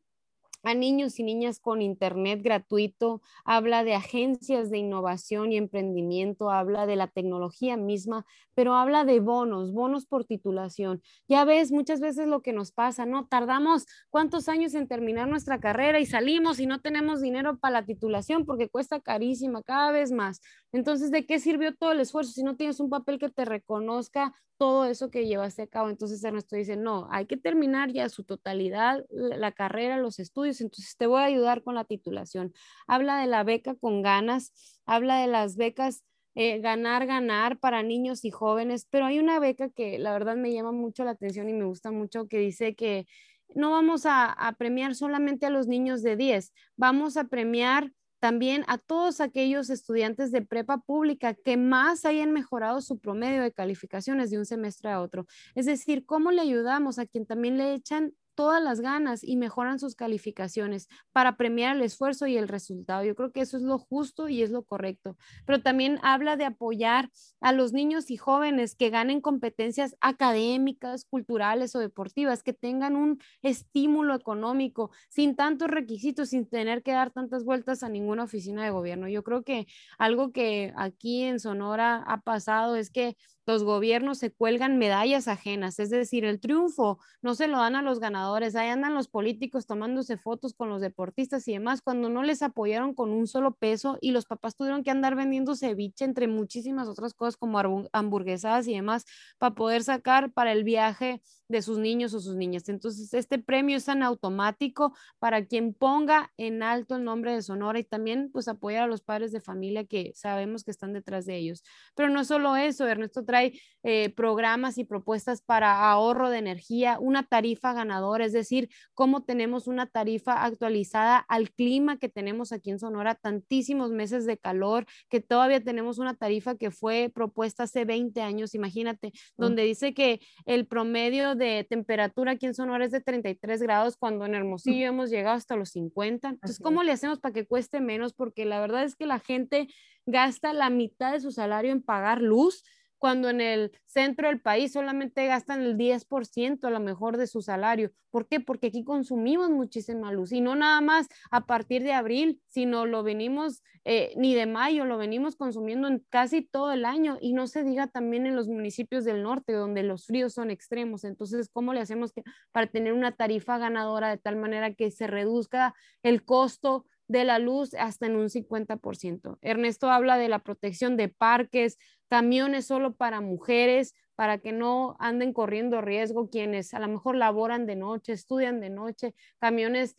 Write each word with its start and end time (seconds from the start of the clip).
a 0.62 0.74
niños 0.74 1.18
y 1.18 1.22
niñas 1.22 1.60
con 1.60 1.82
internet 1.82 2.40
gratuito, 2.42 3.22
habla 3.44 3.84
de 3.84 3.94
agencias 3.94 4.70
de 4.70 4.78
innovación 4.78 5.52
y 5.52 5.56
emprendimiento, 5.56 6.50
habla 6.50 6.86
de 6.86 6.96
la 6.96 7.08
tecnología 7.08 7.76
misma, 7.76 8.26
pero 8.54 8.74
habla 8.74 9.04
de 9.04 9.20
bonos, 9.20 9.72
bonos 9.72 10.06
por 10.06 10.24
titulación. 10.24 11.02
Ya 11.28 11.44
ves 11.44 11.72
muchas 11.72 12.00
veces 12.00 12.28
lo 12.28 12.42
que 12.42 12.52
nos 12.52 12.72
pasa, 12.72 13.06
¿no? 13.06 13.26
Tardamos 13.26 13.86
cuántos 14.10 14.48
años 14.48 14.74
en 14.74 14.88
terminar 14.88 15.28
nuestra 15.28 15.60
carrera 15.60 16.00
y 16.00 16.06
salimos 16.06 16.60
y 16.60 16.66
no 16.66 16.80
tenemos 16.80 17.20
dinero 17.20 17.58
para 17.58 17.80
la 17.80 17.86
titulación 17.86 18.44
porque 18.44 18.68
cuesta 18.68 19.00
carísima 19.00 19.62
cada 19.62 19.92
vez 19.92 20.12
más. 20.12 20.40
Entonces, 20.72 21.10
¿de 21.10 21.26
qué 21.26 21.38
sirvió 21.38 21.74
todo 21.74 21.92
el 21.92 22.00
esfuerzo 22.00 22.32
si 22.32 22.42
no 22.42 22.56
tienes 22.56 22.80
un 22.80 22.90
papel 22.90 23.18
que 23.18 23.28
te 23.28 23.44
reconozca 23.44 24.34
todo 24.56 24.84
eso 24.84 25.10
que 25.10 25.26
llevaste 25.26 25.62
a 25.62 25.66
cabo? 25.66 25.88
Entonces, 25.88 26.22
Ernesto 26.22 26.56
dice, 26.56 26.76
no, 26.76 27.08
hay 27.10 27.26
que 27.26 27.36
terminar 27.36 27.92
ya 27.92 28.08
su 28.08 28.24
totalidad, 28.24 29.04
la 29.10 29.52
carrera, 29.52 29.96
los 29.98 30.18
estudios, 30.18 30.49
entonces 30.60 30.96
te 30.96 31.06
voy 31.06 31.20
a 31.20 31.24
ayudar 31.24 31.62
con 31.62 31.74
la 31.74 31.84
titulación. 31.84 32.52
Habla 32.86 33.18
de 33.20 33.26
la 33.26 33.44
beca 33.44 33.74
con 33.74 34.02
ganas, 34.02 34.52
habla 34.86 35.20
de 35.20 35.26
las 35.26 35.56
becas 35.56 36.02
eh, 36.34 36.60
ganar, 36.60 37.06
ganar 37.06 37.58
para 37.58 37.82
niños 37.82 38.24
y 38.24 38.30
jóvenes, 38.30 38.86
pero 38.88 39.06
hay 39.06 39.18
una 39.18 39.38
beca 39.40 39.68
que 39.68 39.98
la 39.98 40.12
verdad 40.12 40.36
me 40.36 40.52
llama 40.52 40.72
mucho 40.72 41.04
la 41.04 41.10
atención 41.12 41.48
y 41.48 41.52
me 41.52 41.64
gusta 41.64 41.90
mucho 41.90 42.28
que 42.28 42.38
dice 42.38 42.74
que 42.74 43.06
no 43.54 43.72
vamos 43.72 44.06
a, 44.06 44.26
a 44.32 44.52
premiar 44.52 44.94
solamente 44.94 45.46
a 45.46 45.50
los 45.50 45.66
niños 45.66 46.02
de 46.02 46.16
10, 46.16 46.52
vamos 46.76 47.16
a 47.16 47.24
premiar 47.24 47.92
también 48.20 48.64
a 48.68 48.78
todos 48.78 49.20
aquellos 49.20 49.70
estudiantes 49.70 50.30
de 50.30 50.42
prepa 50.42 50.78
pública 50.78 51.34
que 51.34 51.56
más 51.56 52.04
hayan 52.04 52.32
mejorado 52.32 52.80
su 52.82 52.98
promedio 52.98 53.42
de 53.42 53.52
calificaciones 53.52 54.30
de 54.30 54.38
un 54.38 54.44
semestre 54.44 54.90
a 54.90 55.00
otro. 55.00 55.26
Es 55.54 55.66
decir, 55.66 56.04
¿cómo 56.04 56.30
le 56.30 56.42
ayudamos 56.42 56.98
a 56.98 57.06
quien 57.06 57.26
también 57.26 57.56
le 57.56 57.74
echan 57.74 58.12
todas 58.40 58.62
las 58.62 58.80
ganas 58.80 59.22
y 59.22 59.36
mejoran 59.36 59.78
sus 59.78 59.94
calificaciones 59.94 60.88
para 61.12 61.36
premiar 61.36 61.76
el 61.76 61.82
esfuerzo 61.82 62.26
y 62.26 62.38
el 62.38 62.48
resultado. 62.48 63.04
Yo 63.04 63.14
creo 63.14 63.32
que 63.32 63.42
eso 63.42 63.58
es 63.58 63.62
lo 63.62 63.76
justo 63.76 64.30
y 64.30 64.40
es 64.40 64.48
lo 64.48 64.62
correcto. 64.62 65.18
Pero 65.44 65.60
también 65.60 65.98
habla 66.02 66.38
de 66.38 66.46
apoyar 66.46 67.10
a 67.42 67.52
los 67.52 67.74
niños 67.74 68.10
y 68.10 68.16
jóvenes 68.16 68.76
que 68.76 68.88
ganen 68.88 69.20
competencias 69.20 69.94
académicas, 70.00 71.04
culturales 71.04 71.76
o 71.76 71.80
deportivas, 71.80 72.42
que 72.42 72.54
tengan 72.54 72.96
un 72.96 73.18
estímulo 73.42 74.14
económico 74.14 74.90
sin 75.10 75.36
tantos 75.36 75.68
requisitos, 75.68 76.30
sin 76.30 76.48
tener 76.48 76.82
que 76.82 76.92
dar 76.92 77.10
tantas 77.10 77.44
vueltas 77.44 77.82
a 77.82 77.90
ninguna 77.90 78.24
oficina 78.24 78.64
de 78.64 78.70
gobierno. 78.70 79.06
Yo 79.06 79.22
creo 79.22 79.42
que 79.42 79.66
algo 79.98 80.32
que 80.32 80.72
aquí 80.76 81.24
en 81.24 81.40
Sonora 81.40 82.02
ha 82.06 82.22
pasado 82.22 82.76
es 82.76 82.90
que 82.90 83.18
los 83.50 83.64
gobiernos 83.64 84.18
se 84.18 84.30
cuelgan 84.30 84.78
medallas 84.78 85.26
ajenas, 85.26 85.78
es 85.80 85.90
decir, 85.90 86.24
el 86.24 86.38
triunfo 86.38 86.98
no 87.20 87.34
se 87.34 87.48
lo 87.48 87.58
dan 87.58 87.74
a 87.74 87.82
los 87.82 87.98
ganadores, 87.98 88.54
ahí 88.54 88.68
andan 88.68 88.94
los 88.94 89.08
políticos 89.08 89.66
tomándose 89.66 90.16
fotos 90.16 90.54
con 90.54 90.68
los 90.68 90.80
deportistas 90.80 91.48
y 91.48 91.52
demás 91.54 91.82
cuando 91.82 92.08
no 92.08 92.22
les 92.22 92.42
apoyaron 92.42 92.94
con 92.94 93.10
un 93.10 93.26
solo 93.26 93.54
peso 93.54 93.98
y 94.00 94.12
los 94.12 94.26
papás 94.26 94.54
tuvieron 94.56 94.84
que 94.84 94.92
andar 94.92 95.16
vendiendo 95.16 95.56
ceviche 95.56 96.04
entre 96.04 96.28
muchísimas 96.28 96.86
otras 96.86 97.12
cosas 97.12 97.36
como 97.36 97.58
hamburguesadas 97.92 98.68
y 98.68 98.74
demás 98.74 99.04
para 99.38 99.54
poder 99.54 99.82
sacar 99.82 100.32
para 100.32 100.52
el 100.52 100.62
viaje 100.62 101.20
de 101.50 101.62
sus 101.62 101.78
niños 101.78 102.14
o 102.14 102.20
sus 102.20 102.36
niñas. 102.36 102.68
Entonces, 102.68 103.12
este 103.12 103.38
premio 103.38 103.76
es 103.76 103.84
tan 103.84 104.04
automático 104.04 104.94
para 105.18 105.44
quien 105.44 105.74
ponga 105.74 106.32
en 106.36 106.62
alto 106.62 106.94
el 106.94 107.04
nombre 107.04 107.34
de 107.34 107.42
Sonora 107.42 107.80
y 107.80 107.84
también 107.84 108.30
pues 108.32 108.46
apoyar 108.46 108.84
a 108.84 108.86
los 108.86 109.02
padres 109.02 109.32
de 109.32 109.40
familia 109.40 109.84
que 109.84 110.12
sabemos 110.14 110.62
que 110.62 110.70
están 110.70 110.92
detrás 110.92 111.26
de 111.26 111.36
ellos. 111.36 111.64
Pero 111.96 112.08
no 112.08 112.24
solo 112.24 112.54
eso, 112.54 112.86
Ernesto 112.86 113.24
trae 113.24 113.60
eh, 113.82 114.10
programas 114.10 114.78
y 114.78 114.84
propuestas 114.84 115.42
para 115.42 115.90
ahorro 115.90 116.30
de 116.30 116.38
energía, 116.38 116.98
una 117.00 117.24
tarifa 117.24 117.72
ganadora, 117.72 118.24
es 118.24 118.32
decir, 118.32 118.68
cómo 118.94 119.24
tenemos 119.24 119.66
una 119.66 119.86
tarifa 119.86 120.44
actualizada 120.44 121.16
al 121.16 121.50
clima 121.50 121.98
que 121.98 122.08
tenemos 122.08 122.52
aquí 122.52 122.70
en 122.70 122.78
Sonora, 122.78 123.16
tantísimos 123.16 123.90
meses 123.90 124.24
de 124.24 124.38
calor, 124.38 124.86
que 125.08 125.20
todavía 125.20 125.60
tenemos 125.64 125.98
una 125.98 126.14
tarifa 126.14 126.54
que 126.54 126.70
fue 126.70 127.10
propuesta 127.12 127.64
hace 127.64 127.84
20 127.84 128.20
años, 128.22 128.54
imagínate, 128.54 129.08
mm. 129.08 129.42
donde 129.42 129.64
dice 129.64 129.94
que 129.94 130.20
el 130.44 130.68
promedio 130.68 131.39
de 131.40 131.66
temperatura 131.68 132.32
aquí 132.32 132.46
en 132.46 132.54
Sonora 132.54 132.84
es 132.84 132.92
de 132.92 133.00
33 133.00 133.60
grados, 133.62 133.96
cuando 133.96 134.24
en 134.24 134.36
Hermosillo 134.36 134.86
hemos 134.86 135.10
llegado 135.10 135.36
hasta 135.36 135.56
los 135.56 135.70
50. 135.70 136.28
Entonces, 136.28 136.60
¿cómo 136.60 136.84
le 136.84 136.92
hacemos 136.92 137.18
para 137.18 137.34
que 137.34 137.46
cueste 137.46 137.80
menos? 137.80 138.12
Porque 138.12 138.44
la 138.44 138.60
verdad 138.60 138.84
es 138.84 138.94
que 138.94 139.06
la 139.06 139.18
gente 139.18 139.66
gasta 140.06 140.52
la 140.52 140.70
mitad 140.70 141.10
de 141.10 141.20
su 141.20 141.32
salario 141.32 141.72
en 141.72 141.82
pagar 141.82 142.20
luz 142.22 142.62
cuando 143.00 143.30
en 143.30 143.40
el 143.40 143.72
centro 143.86 144.28
del 144.28 144.40
país 144.40 144.72
solamente 144.72 145.26
gastan 145.26 145.62
el 145.62 145.76
10% 145.76 146.68
a 146.68 146.70
lo 146.70 146.80
mejor 146.80 147.16
de 147.16 147.26
su 147.26 147.40
salario. 147.40 147.90
¿Por 148.10 148.28
qué? 148.28 148.40
Porque 148.40 148.66
aquí 148.68 148.84
consumimos 148.84 149.50
muchísima 149.50 150.12
luz 150.12 150.32
y 150.32 150.40
no 150.40 150.54
nada 150.54 150.80
más 150.82 151.08
a 151.30 151.46
partir 151.46 151.82
de 151.82 151.94
abril, 151.94 152.42
sino 152.46 152.84
lo 152.84 153.02
venimos 153.02 153.62
eh, 153.84 154.12
ni 154.16 154.34
de 154.34 154.44
mayo, 154.44 154.84
lo 154.84 154.98
venimos 154.98 155.34
consumiendo 155.36 155.88
en 155.88 156.04
casi 156.10 156.42
todo 156.42 156.72
el 156.72 156.84
año 156.84 157.16
y 157.22 157.32
no 157.32 157.46
se 157.46 157.64
diga 157.64 157.86
también 157.86 158.26
en 158.26 158.36
los 158.36 158.48
municipios 158.48 159.04
del 159.04 159.22
norte 159.22 159.54
donde 159.54 159.82
los 159.82 160.04
fríos 160.04 160.34
son 160.34 160.50
extremos. 160.50 161.04
Entonces, 161.04 161.48
¿cómo 161.50 161.72
le 161.72 161.80
hacemos 161.80 162.12
para 162.52 162.66
tener 162.66 162.92
una 162.92 163.12
tarifa 163.12 163.56
ganadora 163.56 164.10
de 164.10 164.18
tal 164.18 164.36
manera 164.36 164.74
que 164.74 164.90
se 164.90 165.06
reduzca 165.06 165.74
el 166.02 166.22
costo 166.22 166.84
de 167.10 167.24
la 167.24 167.40
luz 167.40 167.74
hasta 167.74 168.06
en 168.06 168.14
un 168.14 168.30
50%. 168.30 169.38
Ernesto 169.42 169.90
habla 169.90 170.16
de 170.16 170.28
la 170.28 170.38
protección 170.38 170.96
de 170.96 171.08
parques, 171.08 171.76
camiones 172.08 172.66
solo 172.68 172.94
para 172.94 173.20
mujeres, 173.20 173.96
para 174.14 174.38
que 174.38 174.52
no 174.52 174.96
anden 175.00 175.32
corriendo 175.32 175.80
riesgo 175.80 176.30
quienes 176.30 176.72
a 176.72 176.78
lo 176.78 176.86
mejor 176.86 177.16
laboran 177.16 177.66
de 177.66 177.74
noche, 177.74 178.12
estudian 178.12 178.60
de 178.60 178.70
noche, 178.70 179.16
camiones 179.40 179.96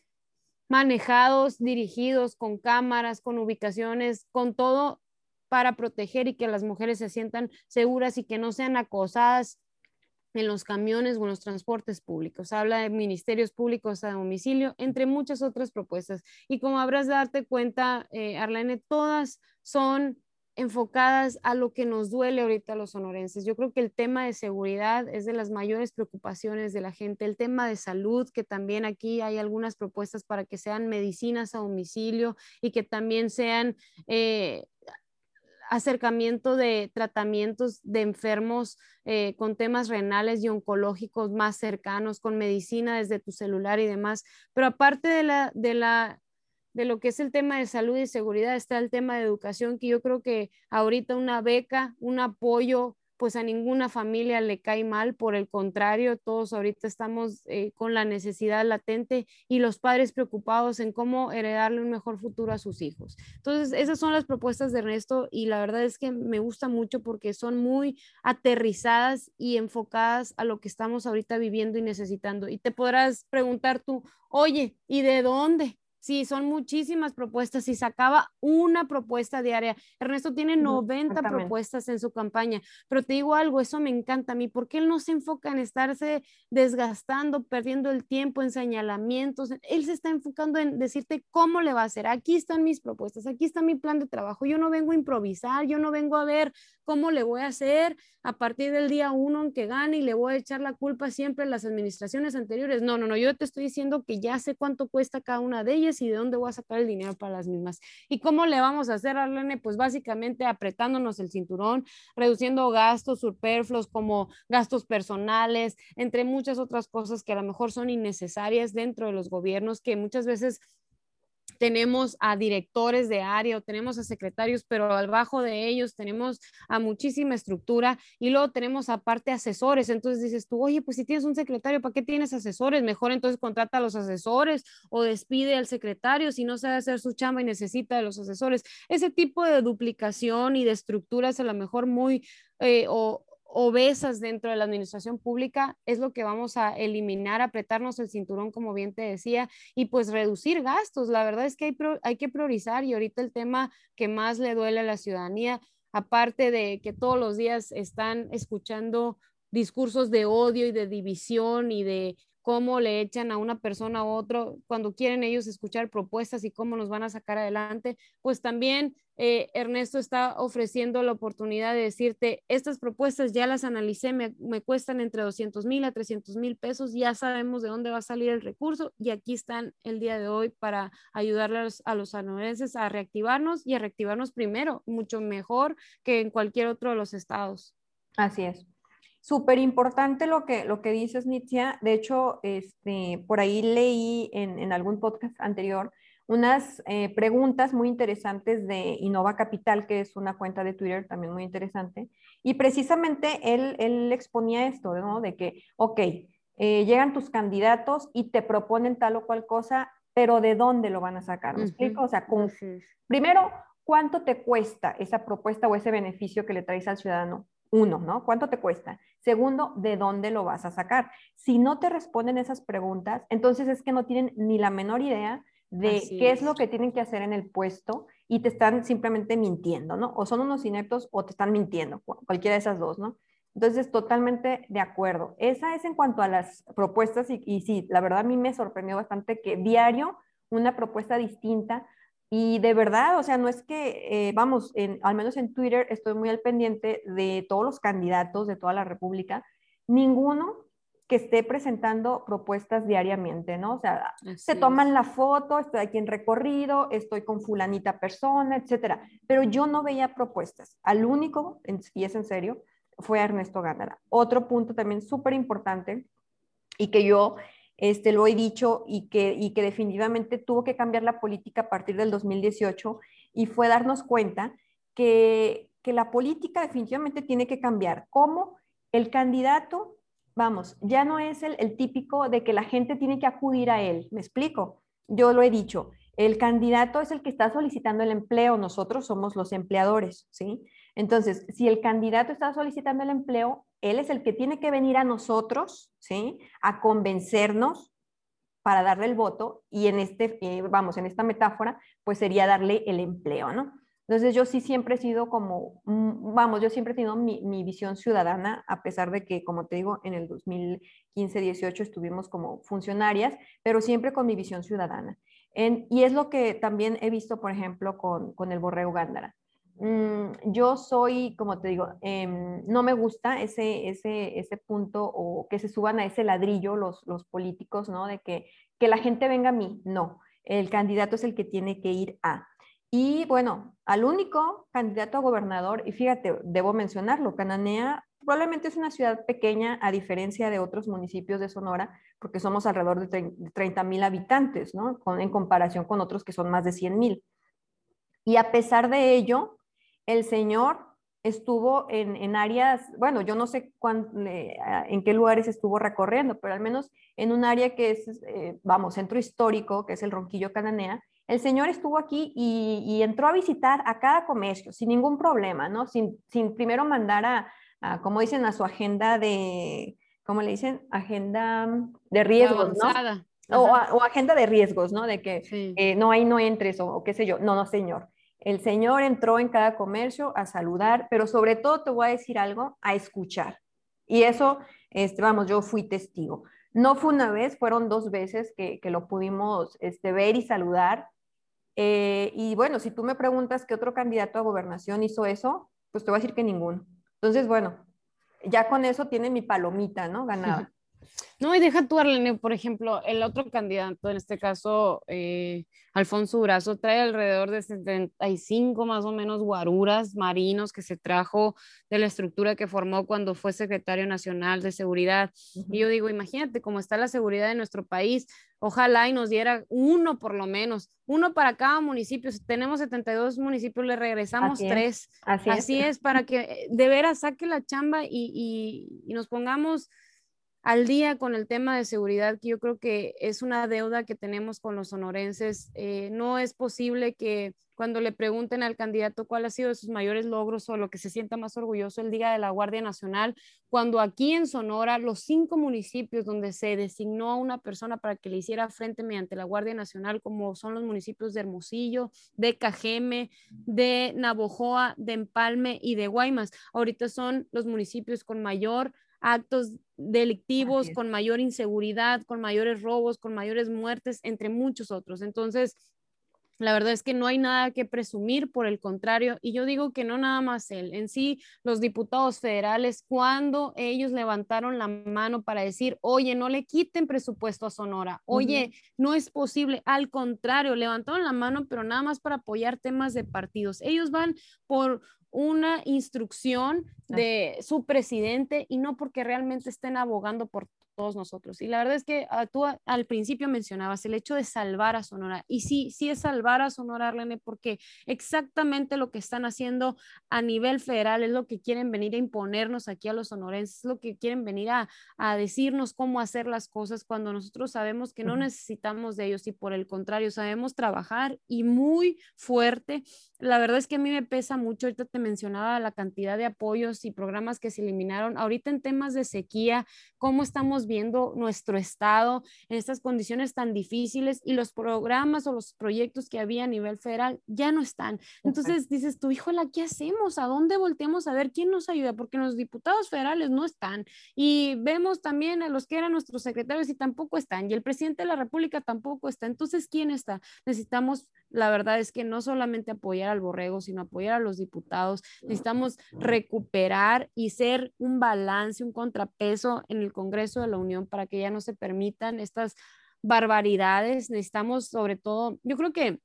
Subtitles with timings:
[0.70, 5.02] manejados, dirigidos con cámaras, con ubicaciones, con todo
[5.50, 9.60] para proteger y que las mujeres se sientan seguras y que no sean acosadas
[10.34, 12.54] en los camiones o en los transportes públicos.
[12.54, 16.24] Habla de ministerios públicos a domicilio, entre muchas otras propuestas.
[16.48, 20.18] Y como habrás de darte cuenta, eh, Arlene, todas son
[20.56, 23.46] enfocadas a lo que nos duele ahorita a los sonorenses.
[23.46, 27.26] Yo creo que el tema de seguridad es de las mayores preocupaciones de la gente,
[27.26, 31.60] el tema de salud, que también aquí hay algunas propuestas para que sean medicinas a
[31.60, 33.76] domicilio y que también sean...
[34.08, 34.66] Eh,
[35.72, 42.98] acercamiento de tratamientos de enfermos eh, con temas renales y oncológicos más cercanos, con medicina
[42.98, 44.24] desde tu celular y demás.
[44.54, 46.20] Pero aparte de la, de la
[46.74, 49.80] de lo que es el tema de salud y seguridad está el tema de educación,
[49.80, 54.84] que yo creo que ahorita una beca, un apoyo, pues a ninguna familia le cae
[54.84, 60.12] mal, por el contrario, todos ahorita estamos eh, con la necesidad latente y los padres
[60.12, 63.16] preocupados en cómo heredarle un mejor futuro a sus hijos.
[63.36, 67.04] Entonces, esas son las propuestas de Ernesto y la verdad es que me gusta mucho
[67.04, 72.50] porque son muy aterrizadas y enfocadas a lo que estamos ahorita viviendo y necesitando.
[72.50, 75.78] Y te podrás preguntar tú, oye, ¿y de dónde?
[76.02, 77.66] Sí, son muchísimas propuestas.
[77.66, 83.36] Si sacaba una propuesta diaria, Ernesto tiene 90 propuestas en su campaña, pero te digo
[83.36, 87.92] algo, eso me encanta a mí, porque él no se enfoca en estarse desgastando, perdiendo
[87.92, 89.52] el tiempo en señalamientos.
[89.62, 92.08] Él se está enfocando en decirte cómo le va a hacer.
[92.08, 94.48] Aquí están mis propuestas, aquí está mi plan de trabajo.
[94.48, 96.52] Yo no vengo a improvisar, yo no vengo a ver
[96.84, 100.14] cómo le voy a hacer a partir del día uno en que gane y le
[100.14, 102.82] voy a echar la culpa siempre a las administraciones anteriores.
[102.82, 105.74] No, no, no, yo te estoy diciendo que ya sé cuánto cuesta cada una de
[105.74, 107.80] ellas y de dónde voy a sacar el dinero para las mismas.
[108.08, 109.58] ¿Y cómo le vamos a hacer, Arlene?
[109.58, 117.24] Pues básicamente apretándonos el cinturón, reduciendo gastos superfluos como gastos personales, entre muchas otras cosas
[117.24, 120.60] que a lo mejor son innecesarias dentro de los gobiernos, que muchas veces
[121.62, 126.40] tenemos a directores de área o tenemos a secretarios, pero al bajo de ellos tenemos
[126.68, 129.90] a muchísima estructura y luego tenemos aparte asesores.
[129.90, 132.82] Entonces dices tú, oye, pues si tienes un secretario, ¿para qué tienes asesores?
[132.82, 137.14] Mejor entonces contrata a los asesores o despide al secretario si no sabe hacer su
[137.14, 138.64] chamba y necesita de los asesores.
[138.90, 142.28] Ese tipo de duplicación y de estructuras a lo mejor muy...
[142.60, 148.00] Eh, o, obesas dentro de la administración pública es lo que vamos a eliminar, apretarnos
[148.00, 151.10] el cinturón, como bien te decía, y pues reducir gastos.
[151.10, 154.56] La verdad es que hay, hay que priorizar y ahorita el tema que más le
[154.56, 155.62] duele a la ciudadanía,
[155.92, 159.18] aparte de que todos los días están escuchando
[159.52, 164.04] discursos de odio y de división y de cómo le echan a una persona a
[164.04, 168.96] otro, cuando quieren ellos escuchar propuestas y cómo nos van a sacar adelante, pues también
[169.18, 175.02] eh, Ernesto está ofreciendo la oportunidad de decirte, estas propuestas ya las analicé, me, cuestan
[175.02, 178.42] entre 200 mil a 300 mil pesos, ya sabemos de dónde va a salir el
[178.42, 183.66] recurso y aquí están el día de hoy para ayudarles a los sanorenses a reactivarnos
[183.66, 187.76] y a reactivarnos primero, mucho mejor que en cualquier otro de los estados.
[188.18, 188.71] Así es.
[189.22, 191.78] Súper importante lo que, lo que dices, Nitzia.
[191.82, 195.92] De hecho, este, por ahí leí en, en algún podcast anterior
[196.32, 201.34] unas eh, preguntas muy interesantes de Innova Capital, que es una cuenta de Twitter también
[201.34, 202.10] muy interesante.
[202.42, 205.20] Y precisamente él, él exponía esto, ¿no?
[205.20, 210.40] De que, ok, eh, llegan tus candidatos y te proponen tal o cual cosa, pero
[210.40, 211.58] ¿de dónde lo van a sacar?
[211.58, 212.02] ¿Me explico?
[212.02, 212.26] O sea,
[213.08, 213.52] primero,
[213.84, 217.46] ¿cuánto te cuesta esa propuesta o ese beneficio que le traes al ciudadano?
[217.72, 218.26] Uno, ¿no?
[218.26, 219.00] ¿Cuánto te cuesta?
[219.20, 221.12] Segundo, ¿de dónde lo vas a sacar?
[221.36, 225.44] Si no te responden esas preguntas, entonces es que no tienen ni la menor idea
[225.70, 226.42] de qué es.
[226.42, 230.14] lo que tienen que hacer en el puesto y te están simplemente mintiendo, ¿no?
[230.16, 233.18] O son unos ineptos o te están mintiendo, cualquiera de esas dos, ¿no?
[233.56, 235.36] Entonces, totalmente de acuerdo.
[235.38, 238.54] Esa es en cuanto a las propuestas y, y sí, la verdad a mí me
[238.54, 240.18] sorprendió bastante que diario
[240.50, 241.88] una propuesta distinta
[242.34, 245.86] y de verdad, o sea, no es que, eh, vamos, en, al menos en Twitter
[245.90, 249.46] estoy muy al pendiente de todos los candidatos de toda la República,
[249.86, 250.56] ninguno
[251.10, 253.74] que esté presentando propuestas diariamente, ¿no?
[253.74, 259.06] O sea, se toman la foto, estoy aquí en recorrido, estoy con fulanita persona, etcétera,
[259.28, 260.80] pero yo no veía propuestas.
[260.84, 261.60] Al único,
[261.94, 262.64] y es en serio,
[262.98, 264.00] fue Ernesto Gándara.
[264.08, 266.08] Otro punto también súper importante
[266.78, 267.36] y que yo
[267.82, 271.70] este, lo he dicho y que, y que definitivamente tuvo que cambiar la política a
[271.70, 273.00] partir del 2018
[273.34, 274.56] y fue darnos cuenta
[274.94, 278.06] que, que la política definitivamente tiene que cambiar.
[278.12, 278.56] ¿Cómo?
[278.92, 279.98] El candidato,
[280.36, 283.82] vamos, ya no es el, el típico de que la gente tiene que acudir a
[283.82, 284.08] él.
[284.12, 284.84] ¿Me explico?
[285.08, 285.90] Yo lo he dicho.
[286.18, 290.62] El candidato es el que está solicitando el empleo, nosotros somos los empleadores, ¿sí?
[290.96, 294.98] Entonces, si el candidato está solicitando el empleo, él es el que tiene que venir
[294.98, 296.40] a nosotros, ¿sí?
[296.62, 297.94] A convencernos
[298.62, 302.84] para darle el voto y en este, eh, vamos, en esta metáfora, pues sería darle
[302.86, 303.74] el empleo, ¿no?
[304.08, 307.96] Entonces yo sí siempre he sido como, mm, vamos, yo siempre he tenido mi, visión
[307.96, 313.34] ciudadana, a pesar de que, como te digo, en el 2015-18 estuvimos como funcionarias,
[313.64, 315.18] pero siempre con mi visión ciudadana.
[315.56, 319.36] y es lo que también he visto, por ejemplo, con, con el Borrego Gándara
[319.76, 325.48] mm, yo soy, como te digo, em, no me gusta ese, ese, ese punto o
[325.50, 328.08] que se suban a ese ladrillo los, los políticos, ¿no?
[328.08, 328.48] De que,
[328.80, 329.82] que la gente venga a mí.
[329.86, 332.48] No, el candidato es el que tiene que ir a.
[332.90, 338.92] Y bueno, al único candidato a gobernador, y fíjate, debo mencionarlo, Cananea probablemente es una
[338.92, 344.04] ciudad pequeña a diferencia de otros municipios de Sonora, porque somos alrededor de 30 mil
[344.04, 345.00] habitantes, ¿no?
[345.20, 347.24] en comparación con otros que son más de 100 mil.
[348.24, 349.58] Y a pesar de ello,
[350.06, 350.92] el señor
[351.24, 356.92] estuvo en, áreas, bueno, yo no sé en qué lugares estuvo recorriendo, pero al menos
[357.16, 361.40] en un área que es, eh, vamos, centro histórico, que es el Ronquillo Cananea, el
[361.40, 365.88] señor estuvo aquí y, entró a visitar a cada comercio sin ningún problema, ¿no?
[365.88, 370.82] Sin, sin primero mandar a, como dicen, a su agenda de, ¿cómo le dicen?
[370.92, 371.70] Agenda
[372.10, 372.90] de riesgos, ¿no?
[373.54, 375.06] O, agenda de riesgos, ¿no?
[375.06, 377.40] De que eh, no, ahí no entres o, qué sé yo.
[377.40, 378.08] No, no, señor.
[378.42, 382.40] El señor entró en cada comercio a saludar, pero sobre todo te voy a decir
[382.40, 383.60] algo, a escuchar.
[384.08, 384.58] Y eso,
[384.90, 386.44] este, vamos, yo fui testigo.
[386.74, 391.08] No fue una vez, fueron dos veces que, lo pudimos este, ver y saludar.
[391.76, 396.04] Eh, y bueno, si tú me preguntas qué otro candidato a gobernación hizo eso, pues
[396.04, 396.86] te voy a decir que ninguno.
[397.16, 397.86] Entonces, bueno,
[398.44, 400.26] ya con eso tiene mi palomita, ¿no?
[400.26, 400.72] Ganada.
[401.42, 406.38] No, y deja tú, Arlene, por ejemplo, el otro candidato, en este caso, eh, Alfonso
[406.38, 411.56] Durazo, trae alrededor de 75 más o menos guaruras marinos que se trajo
[411.90, 415.32] de la estructura que formó cuando fue secretario nacional de seguridad.
[415.56, 418.28] Y yo digo, imagínate cómo está la seguridad de nuestro país.
[418.60, 422.32] Ojalá y nos diera uno por lo menos, uno para cada municipio.
[422.32, 425.10] Si tenemos 72 municipios, le regresamos tres.
[425.24, 425.98] Así, es.
[425.98, 429.90] para que eh, de veras saque la chamba y, y nos pongamos
[430.64, 434.16] al día con el tema de seguridad, que yo creo que es una deuda que
[434.16, 435.72] tenemos con los sonorenses.
[435.74, 440.28] Eh, no es posible que cuando le pregunten al candidato cuál ha sido sus mayores
[440.28, 443.34] logros o lo que se sienta más orgulloso el día de la Guardia Nacional,
[443.70, 448.30] cuando aquí en Sonora, los cinco municipios donde se designó a una persona para que
[448.30, 453.32] le hiciera frente mediante la Guardia Nacional, como son los municipios de Hermosillo, de Cajeme,
[453.50, 460.92] de Navojoa, de Empalme y de Guaymas, ahorita son los municipios con mayor actos delictivos,
[460.92, 465.22] con mayor inseguridad, con mayores robos, con mayores muertes, entre muchos otros.
[465.22, 465.78] Entonces,
[466.62, 469.92] la verdad es que no hay nada que presumir, por el contrario, y yo digo
[469.92, 475.42] que no nada más él, en sí los diputados federales, cuando ellos levantaron la mano
[475.42, 480.76] para decir, oye, no le quiten presupuesto a Sonora, oye, no es posible, al contrario,
[480.76, 483.82] levantaron la mano, pero nada más para apoyar temas de partidos.
[483.82, 484.36] Ellos van
[484.68, 485.02] por
[485.32, 491.62] una instrucción de su presidente y no porque realmente estén abogando por todos nosotros.
[491.62, 495.04] Y la verdad es que ah, tú al principio mencionabas el hecho de salvar a
[495.04, 495.44] Sonora.
[495.48, 499.98] Y sí, sí es salvar a Sonora, Arlene, porque exactamente lo que están haciendo
[500.30, 503.86] a nivel federal es lo que quieren venir a imponernos aquí a los sonorenses, es
[503.86, 508.24] lo que quieren venir a, a decirnos cómo hacer las cosas cuando nosotros sabemos que
[508.24, 513.04] no necesitamos de ellos y por el contrario, sabemos trabajar y muy fuerte.
[513.40, 516.46] La verdad es que a mí me pesa mucho, ahorita te mencionaba la cantidad de
[516.46, 518.38] apoyos y programas que se eliminaron.
[518.38, 519.86] Ahorita en temas de sequía,
[520.18, 525.74] cómo estamos viendo nuestro estado en estas condiciones tan difíciles y los programas o los
[525.74, 528.20] proyectos que había a nivel federal ya no están.
[528.44, 530.38] Entonces dices, tu híjola, ¿qué hacemos?
[530.38, 532.14] ¿A dónde volteamos a ver quién nos ayuda?
[532.14, 534.06] Porque los diputados federales no están.
[534.36, 537.70] Y vemos también a los que eran nuestros secretarios y tampoco están.
[537.70, 539.46] Y el presidente de la República tampoco está.
[539.46, 540.42] Entonces, ¿quién está?
[540.66, 545.22] Necesitamos, la verdad es que no solamente apoyar al borrego, sino apoyar a los diputados.
[545.42, 551.28] Necesitamos recuperar y ser un balance, un contrapeso en el Congreso de la Unión para
[551.28, 552.76] que ya no se permitan estas
[553.22, 554.30] barbaridades.
[554.30, 556.20] Necesitamos sobre todo, yo creo que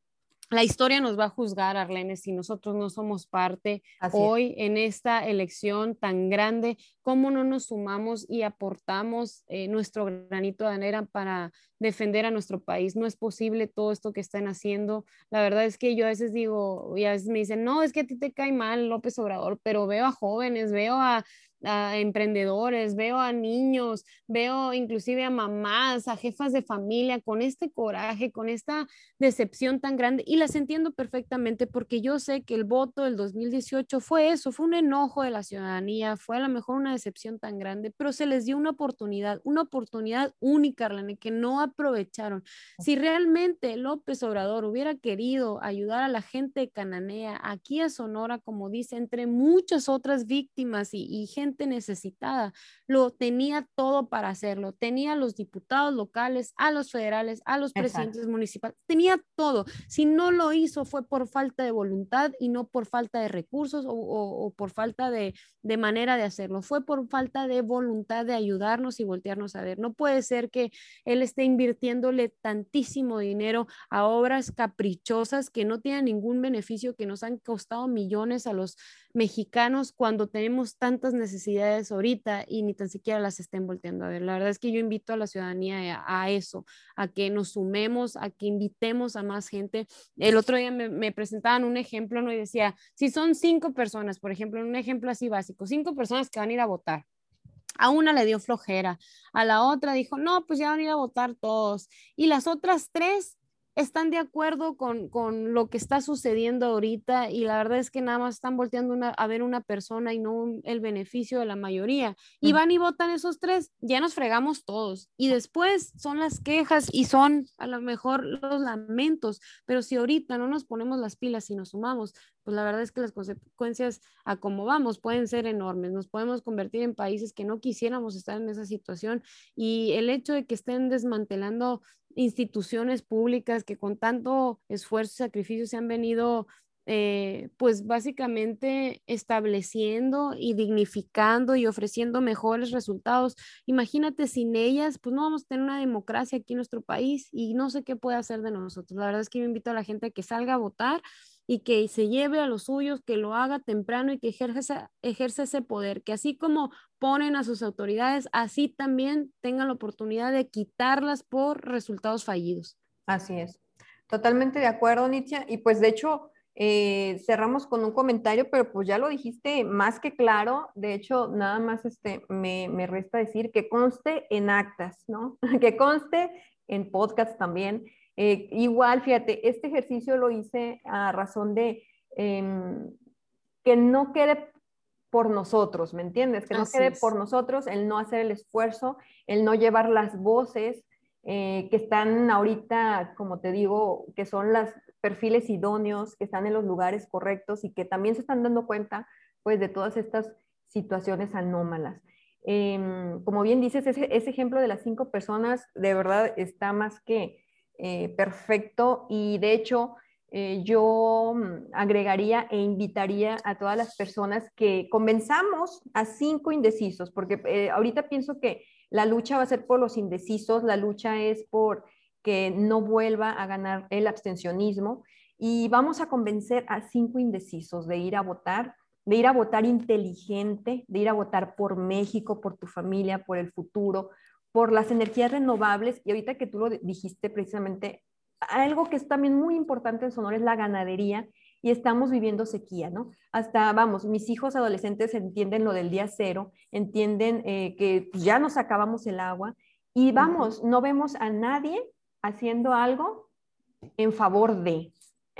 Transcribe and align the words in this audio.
la 0.48 0.62
historia 0.62 1.00
nos 1.00 1.18
va 1.18 1.24
a 1.24 1.28
juzgar, 1.28 1.76
Arlene, 1.76 2.16
si 2.16 2.30
nosotros 2.30 2.76
no 2.76 2.88
somos 2.88 3.26
parte 3.26 3.82
hoy 4.12 4.54
en 4.58 4.76
esta 4.76 5.26
elección 5.26 5.96
tan 5.96 6.30
grande, 6.30 6.78
cómo 7.02 7.32
no 7.32 7.42
nos 7.42 7.66
sumamos 7.66 8.24
y 8.28 8.42
aportamos 8.42 9.42
eh, 9.48 9.66
nuestro 9.66 10.04
granito 10.04 10.64
de 10.64 10.74
arena 10.74 11.04
para 11.04 11.52
defender 11.80 12.26
a 12.26 12.30
nuestro 12.30 12.62
país. 12.62 12.94
No 12.94 13.06
es 13.06 13.16
posible 13.16 13.66
todo 13.66 13.90
esto 13.90 14.12
que 14.12 14.20
están 14.20 14.46
haciendo. 14.46 15.04
La 15.30 15.42
verdad 15.42 15.64
es 15.64 15.78
que 15.78 15.96
yo 15.96 16.04
a 16.04 16.10
veces 16.10 16.32
digo, 16.32 16.94
y 16.96 17.06
a 17.06 17.10
veces 17.10 17.26
me 17.26 17.40
dicen, 17.40 17.64
no, 17.64 17.82
es 17.82 17.92
que 17.92 18.00
a 18.00 18.06
ti 18.06 18.16
te 18.16 18.32
cae 18.32 18.52
mal 18.52 18.88
López 18.88 19.18
Obrador, 19.18 19.58
pero 19.64 19.88
veo 19.88 20.06
a 20.06 20.12
jóvenes, 20.12 20.70
veo 20.70 20.94
a 20.94 21.24
a 21.66 21.98
emprendedores, 21.98 22.94
veo 22.94 23.18
a 23.18 23.32
niños, 23.32 24.04
veo 24.26 24.72
inclusive 24.72 25.24
a 25.24 25.30
mamás, 25.30 26.08
a 26.08 26.16
jefas 26.16 26.52
de 26.52 26.62
familia 26.62 27.20
con 27.20 27.42
este 27.42 27.70
coraje, 27.70 28.32
con 28.32 28.48
esta 28.48 28.86
decepción 29.18 29.80
tan 29.80 29.96
grande 29.96 30.24
y 30.26 30.36
las 30.36 30.54
entiendo 30.54 30.92
perfectamente 30.92 31.66
porque 31.66 32.00
yo 32.00 32.18
sé 32.18 32.42
que 32.42 32.54
el 32.54 32.64
voto 32.64 33.04
del 33.04 33.16
2018 33.16 34.00
fue 34.00 34.30
eso, 34.30 34.52
fue 34.52 34.66
un 34.66 34.74
enojo 34.74 35.22
de 35.22 35.30
la 35.30 35.42
ciudadanía, 35.42 36.16
fue 36.16 36.36
a 36.36 36.40
lo 36.40 36.48
mejor 36.48 36.76
una 36.76 36.92
decepción 36.92 37.38
tan 37.38 37.58
grande, 37.58 37.92
pero 37.96 38.12
se 38.12 38.26
les 38.26 38.44
dio 38.44 38.56
una 38.56 38.70
oportunidad, 38.70 39.40
una 39.44 39.62
oportunidad 39.62 40.34
única, 40.40 40.86
Arlene, 40.86 41.16
que 41.16 41.30
no 41.30 41.60
aprovecharon. 41.60 42.44
Si 42.78 42.96
realmente 42.96 43.76
López 43.76 44.22
Obrador 44.22 44.64
hubiera 44.64 44.94
querido 44.94 45.62
ayudar 45.62 46.02
a 46.02 46.08
la 46.08 46.22
gente 46.22 46.60
de 46.60 46.70
Cananea, 46.70 47.40
aquí 47.42 47.80
a 47.80 47.88
Sonora, 47.88 48.38
como 48.38 48.70
dice, 48.70 48.96
entre 48.96 49.26
muchas 49.26 49.88
otras 49.88 50.26
víctimas 50.26 50.94
y, 50.94 51.06
y 51.08 51.26
gente 51.26 51.55
realmente 51.56 51.66
necesitada. 51.66 52.52
Lo 52.86 53.10
tenía 53.10 53.68
todo 53.74 54.08
para 54.08 54.28
hacerlo. 54.28 54.72
Tenía 54.72 55.12
a 55.12 55.16
los 55.16 55.34
diputados 55.34 55.94
locales, 55.94 56.52
a 56.56 56.70
los 56.70 56.90
federales, 56.90 57.42
a 57.44 57.58
los 57.58 57.72
presidentes 57.72 58.26
municipales. 58.26 58.76
Tenía 58.86 59.20
todo. 59.36 59.64
Si 59.88 60.04
no 60.04 60.30
lo 60.30 60.52
hizo 60.52 60.84
fue 60.84 61.06
por 61.06 61.28
falta 61.28 61.64
de 61.64 61.70
voluntad 61.70 62.32
y 62.38 62.48
no 62.48 62.68
por 62.68 62.86
falta 62.86 63.20
de 63.20 63.28
recursos 63.28 63.84
o, 63.88 64.52
por 64.56 64.70
falta 64.70 65.10
de, 65.10 65.34
de 65.62 65.76
manera 65.76 66.16
de 66.16 66.22
hacerlo. 66.22 66.62
Fue 66.62 66.84
por 66.84 67.08
falta 67.08 67.46
de 67.46 67.62
voluntad 67.62 68.24
de 68.24 68.34
ayudarnos 68.34 69.00
y 69.00 69.04
voltearnos 69.04 69.56
a 69.56 69.62
ver. 69.62 69.78
No 69.78 69.94
puede 69.94 70.22
ser 70.22 70.50
que 70.50 70.70
él 71.04 71.22
esté 71.22 71.44
invirtiéndole 71.44 72.34
tantísimo 72.40 73.18
dinero 73.18 73.66
a 73.90 74.06
obras 74.06 74.52
caprichosas 74.52 75.50
que 75.50 75.64
no 75.64 75.80
tienen 75.80 76.06
ningún 76.06 76.40
beneficio, 76.40 76.94
que 76.94 77.06
nos 77.06 77.22
han 77.22 77.38
costado 77.38 77.88
millones 77.88 78.46
a 78.46 78.52
los 78.52 78.76
mexicanos 79.12 79.92
cuando 79.92 80.28
tenemos 80.28 80.76
tantas 80.76 81.14
necesidades 81.14 81.35
ahorita 81.90 82.44
y 82.46 82.62
ni 82.62 82.74
tan 82.74 82.88
siquiera 82.88 83.20
las 83.20 83.40
estén 83.40 83.66
volteando 83.66 84.04
a 84.04 84.08
ver. 84.08 84.22
La 84.22 84.34
verdad 84.34 84.48
es 84.48 84.58
que 84.58 84.72
yo 84.72 84.78
invito 84.78 85.12
a 85.12 85.16
la 85.16 85.26
ciudadanía 85.26 86.04
a, 86.06 86.30
eso, 86.30 86.64
a 86.96 87.08
que 87.08 87.30
nos 87.30 87.52
sumemos, 87.52 88.16
a 88.16 88.30
que 88.30 88.46
invitemos 88.46 89.16
a 89.16 89.22
más 89.22 89.48
gente. 89.48 89.86
El 90.16 90.36
otro 90.36 90.56
día 90.56 90.70
me, 90.70 91.12
presentaban 91.12 91.64
un 91.64 91.76
ejemplo, 91.76 92.22
¿no? 92.22 92.32
Y 92.32 92.36
decía, 92.36 92.74
si 92.94 93.10
son 93.10 93.34
cinco 93.34 93.72
personas, 93.72 94.18
por 94.18 94.32
ejemplo, 94.32 94.60
un 94.60 94.76
ejemplo 94.76 95.10
así 95.10 95.28
básico, 95.28 95.66
cinco 95.66 95.94
personas 95.94 96.30
que 96.30 96.40
van 96.40 96.50
a 96.50 96.52
ir 96.52 96.60
a 96.60 96.66
votar. 96.66 97.06
A 97.78 97.90
una 97.90 98.14
le 98.14 98.24
dio 98.24 98.40
flojera, 98.40 98.98
a 99.34 99.44
la 99.44 99.62
otra 99.62 99.92
dijo, 99.92 100.16
no, 100.16 100.46
pues 100.46 100.58
ya 100.58 100.70
van 100.70 100.80
a 100.80 100.82
ir 100.82 100.88
a 100.88 100.94
votar 100.94 101.34
todos. 101.34 101.90
Y 102.16 102.26
las 102.26 102.46
otras 102.46 102.88
tres 102.90 103.35
están 103.76 104.10
de 104.10 104.16
acuerdo 104.16 104.76
con, 104.78 105.10
con, 105.10 105.52
lo 105.52 105.68
que 105.68 105.76
está 105.76 106.00
sucediendo 106.00 106.66
ahorita 106.66 107.30
y 107.30 107.44
la 107.44 107.58
verdad 107.58 107.78
es 107.78 107.90
que 107.90 108.00
nada 108.00 108.18
más 108.18 108.34
están 108.34 108.56
volteando 108.56 108.96
a 109.16 109.26
ver 109.26 109.42
una 109.42 109.60
persona 109.60 110.14
y 110.14 110.18
no 110.18 110.46
el 110.64 110.80
beneficio 110.80 111.38
de 111.38 111.44
la 111.44 111.56
mayoría. 111.56 112.16
Y 112.40 112.52
van 112.52 112.70
y 112.70 112.78
votan 112.78 113.10
esos 113.10 113.38
tres, 113.38 113.72
ya 113.80 114.00
nos 114.00 114.14
fregamos 114.14 114.64
todos. 114.64 115.10
Y 115.18 115.28
después 115.28 115.92
son 115.98 116.18
las 116.18 116.40
quejas 116.40 116.88
y 116.90 117.04
son 117.04 117.48
a 117.58 117.66
lo 117.66 117.82
mejor 117.82 118.24
los 118.24 118.60
lamentos, 118.62 119.42
pero 119.66 119.82
si 119.82 119.96
ahorita 119.96 120.38
no 120.38 120.48
nos 120.48 120.64
ponemos 120.64 120.98
las 120.98 121.16
pilas 121.16 121.50
y 121.50 121.54
nos 121.54 121.70
sumamos, 121.70 122.14
pues 122.44 122.54
la 122.54 122.64
verdad 122.64 122.80
es 122.80 122.92
que 122.92 123.00
las 123.00 123.12
consecuencias 123.12 124.00
a 124.24 124.36
cómo 124.36 124.64
vamos 124.64 125.00
pueden 125.00 125.26
ser 125.28 125.46
enormes. 125.46 125.92
Nos 125.92 126.08
podemos 126.08 126.42
convertir 126.42 126.82
en 126.82 126.94
países 126.94 127.32
que 127.32 127.44
no 127.44 127.60
quisiéramos 127.60 128.16
estar 128.16 128.40
en 128.40 128.48
esa 128.48 128.64
situación 128.64 129.22
y 129.54 129.92
el 129.92 130.08
hecho 130.08 130.32
de 130.32 130.46
que 130.46 130.54
estén 130.54 130.88
desmantelando 130.88 131.82
instituciones 132.16 133.02
públicas 133.02 133.62
que 133.62 133.78
con 133.78 133.96
tanto 133.96 134.60
esfuerzo 134.68 135.12
y 135.14 135.18
sacrificio 135.18 135.66
se 135.66 135.76
han 135.76 135.86
venido 135.86 136.48
eh, 136.88 137.48
pues 137.56 137.84
básicamente 137.84 139.02
estableciendo 139.08 140.34
y 140.38 140.54
dignificando 140.54 141.56
y 141.56 141.66
ofreciendo 141.66 142.20
mejores 142.20 142.70
resultados. 142.70 143.34
Imagínate 143.66 144.28
sin 144.28 144.54
ellas, 144.54 144.98
pues 144.98 145.12
no 145.12 145.22
vamos 145.22 145.42
a 145.42 145.46
tener 145.48 145.64
una 145.64 145.80
democracia 145.80 146.38
aquí 146.38 146.52
en 146.52 146.58
nuestro 146.58 146.82
país 146.82 147.28
y 147.32 147.54
no 147.54 147.70
sé 147.70 147.82
qué 147.82 147.96
puede 147.96 148.16
hacer 148.18 148.40
de 148.42 148.52
nosotros. 148.52 148.96
La 148.98 149.06
verdad 149.06 149.20
es 149.20 149.28
que 149.28 149.40
yo 149.40 149.44
invito 149.44 149.70
a 149.70 149.74
la 149.74 149.82
gente 149.84 150.06
a 150.06 150.10
que 150.10 150.22
salga 150.22 150.54
a 150.54 150.58
votar 150.58 151.02
y 151.46 151.60
que 151.60 151.86
se 151.88 152.08
lleve 152.08 152.40
a 152.40 152.46
los 152.46 152.64
suyos, 152.64 153.02
que 153.04 153.16
lo 153.16 153.34
haga 153.34 153.60
temprano 153.60 154.12
y 154.12 154.18
que 154.18 154.28
ejerza, 154.28 154.90
ejerce 155.02 155.44
ese 155.44 155.62
poder, 155.62 156.02
que 156.02 156.12
así 156.12 156.36
como 156.36 156.70
ponen 156.98 157.36
a 157.36 157.44
sus 157.44 157.62
autoridades, 157.62 158.28
así 158.32 158.68
también 158.68 159.32
tengan 159.40 159.68
la 159.68 159.74
oportunidad 159.74 160.32
de 160.32 160.48
quitarlas 160.48 161.22
por 161.22 161.64
resultados 161.66 162.24
fallidos. 162.24 162.76
Así 163.06 163.38
es. 163.38 163.60
Totalmente 164.08 164.58
de 164.58 164.66
acuerdo, 164.66 165.08
Nitia. 165.08 165.44
Y 165.48 165.58
pues 165.58 165.80
de 165.80 165.88
hecho, 165.88 166.30
eh, 166.54 167.20
cerramos 167.24 167.66
con 167.66 167.84
un 167.84 167.92
comentario, 167.92 168.48
pero 168.50 168.72
pues 168.72 168.88
ya 168.88 168.98
lo 168.98 169.08
dijiste 169.08 169.64
más 169.64 170.00
que 170.00 170.16
claro. 170.16 170.68
De 170.74 170.94
hecho, 170.94 171.28
nada 171.28 171.58
más 171.58 171.84
este, 171.84 172.24
me, 172.28 172.68
me 172.68 172.86
resta 172.86 173.18
decir 173.18 173.50
que 173.52 173.68
conste 173.68 174.26
en 174.30 174.50
actas, 174.50 175.04
¿no? 175.06 175.38
que 175.60 175.76
conste 175.76 176.30
en 176.68 176.90
podcast 176.90 177.38
también 177.38 177.84
eh, 178.16 178.48
igual, 178.52 179.02
fíjate, 179.02 179.48
este 179.48 179.68
ejercicio 179.68 180.16
lo 180.16 180.30
hice 180.30 180.80
a 180.84 181.12
razón 181.12 181.54
de 181.54 181.82
em, 182.16 182.90
que 183.62 183.76
no 183.76 184.12
quede 184.12 184.50
por 185.10 185.30
nosotros, 185.30 185.94
¿me 185.94 186.02
entiendes? 186.02 186.46
Que 186.46 186.54
no 186.54 186.64
quede 186.66 186.92
por 186.92 187.16
nosotros 187.16 187.66
el 187.66 187.88
no 187.88 187.98
hacer 187.98 188.20
el 188.20 188.30
esfuerzo, 188.30 188.96
el 189.26 189.44
no 189.44 189.54
llevar 189.54 189.88
las 189.88 190.18
voces 190.18 190.84
eh, 191.24 191.68
que 191.70 191.76
están 191.76 192.30
ahorita, 192.30 193.14
como 193.16 193.40
te 193.40 193.52
digo, 193.52 194.06
que 194.14 194.26
son 194.26 194.52
los 194.52 194.70
perfiles 195.00 195.50
idóneos, 195.50 196.16
que 196.16 196.24
están 196.24 196.46
en 196.46 196.54
los 196.54 196.64
lugares 196.64 197.08
correctos 197.08 197.64
y 197.64 197.72
que 197.72 197.84
también 197.84 198.14
se 198.14 198.20
están 198.22 198.42
dando 198.42 198.66
cuenta, 198.66 199.08
pues, 199.42 199.58
de 199.60 199.68
todas 199.68 199.96
estas 199.96 200.30
situaciones 200.68 201.34
anómalas. 201.34 202.00
Em, 202.44 203.22
como 203.24 203.42
bien 203.42 203.60
dices, 203.60 203.86
ese, 203.86 204.08
ese 204.14 204.30
ejemplo 204.30 204.60
de 204.60 204.68
las 204.68 204.82
cinco 204.82 205.10
personas 205.10 205.66
de 205.74 205.94
verdad 205.94 206.32
está 206.36 206.72
más 206.72 207.00
que 207.00 207.44
eh, 207.78 208.08
perfecto. 208.10 209.06
Y 209.08 209.38
de 209.38 209.52
hecho 209.52 209.96
eh, 210.30 210.62
yo 210.64 211.34
mm, 211.34 211.72
agregaría 211.72 212.46
e 212.50 212.58
invitaría 212.58 213.38
a 213.44 213.58
todas 213.58 213.76
las 213.76 213.96
personas 213.96 214.50
que 214.56 214.88
convenzamos 214.90 215.82
a 215.94 216.04
cinco 216.04 216.52
indecisos, 216.52 217.10
porque 217.10 217.40
eh, 217.46 217.70
ahorita 217.70 218.08
pienso 218.08 218.40
que 218.40 218.64
la 218.90 219.06
lucha 219.06 219.36
va 219.36 219.44
a 219.44 219.46
ser 219.46 219.66
por 219.66 219.80
los 219.80 219.96
indecisos, 219.96 220.64
la 220.64 220.76
lucha 220.76 221.16
es 221.16 221.44
por 221.48 221.84
que 222.22 222.50
no 222.50 222.80
vuelva 222.80 223.30
a 223.30 223.46
ganar 223.46 223.86
el 223.90 224.06
abstencionismo 224.06 225.04
y 225.38 225.68
vamos 225.68 226.00
a 226.00 226.08
convencer 226.08 226.64
a 226.68 226.80
cinco 226.80 227.18
indecisos 227.18 227.86
de 227.86 227.98
ir 227.98 228.16
a 228.16 228.22
votar, 228.22 228.74
de 229.04 229.16
ir 229.16 229.26
a 229.26 229.32
votar 229.32 229.64
inteligente, 229.64 230.84
de 230.88 230.98
ir 230.98 231.08
a 231.08 231.12
votar 231.12 231.54
por 231.54 231.76
México, 231.76 232.40
por 232.40 232.56
tu 232.56 232.66
familia, 232.66 233.24
por 233.24 233.38
el 233.38 233.52
futuro, 233.52 234.10
por 234.56 234.72
las 234.72 234.90
energías 234.90 235.32
renovables 235.32 236.00
y 236.02 236.10
ahorita 236.12 236.36
que 236.36 236.46
tú 236.46 236.60
lo 236.60 236.70
dijiste 236.70 237.28
precisamente, 237.28 238.02
algo 238.40 238.88
que 238.88 238.96
es 238.96 239.06
también 239.06 239.34
muy 239.34 239.54
importante 239.54 240.06
en 240.06 240.12
Sonora 240.12 240.34
es 240.34 240.40
la 240.40 240.56
ganadería 240.56 241.28
y 241.60 241.70
estamos 241.70 242.10
viviendo 242.10 242.46
sequía, 242.46 242.88
¿no? 242.88 243.10
Hasta, 243.32 243.70
vamos, 243.74 244.06
mis 244.06 244.30
hijos 244.30 244.56
adolescentes 244.56 245.12
entienden 245.12 245.62
lo 245.62 245.74
del 245.74 245.90
día 245.90 246.08
cero, 246.08 246.52
entienden 246.72 247.42
eh, 247.44 247.76
que 247.76 248.08
ya 248.14 248.38
nos 248.38 248.56
acabamos 248.56 249.06
el 249.06 249.20
agua 249.20 249.54
y 249.92 250.12
vamos, 250.12 250.64
no 250.64 250.80
vemos 250.80 251.16
a 251.16 251.28
nadie 251.28 251.78
haciendo 252.22 252.72
algo 252.72 253.28
en 253.98 254.10
favor 254.10 254.62
de. 254.62 254.90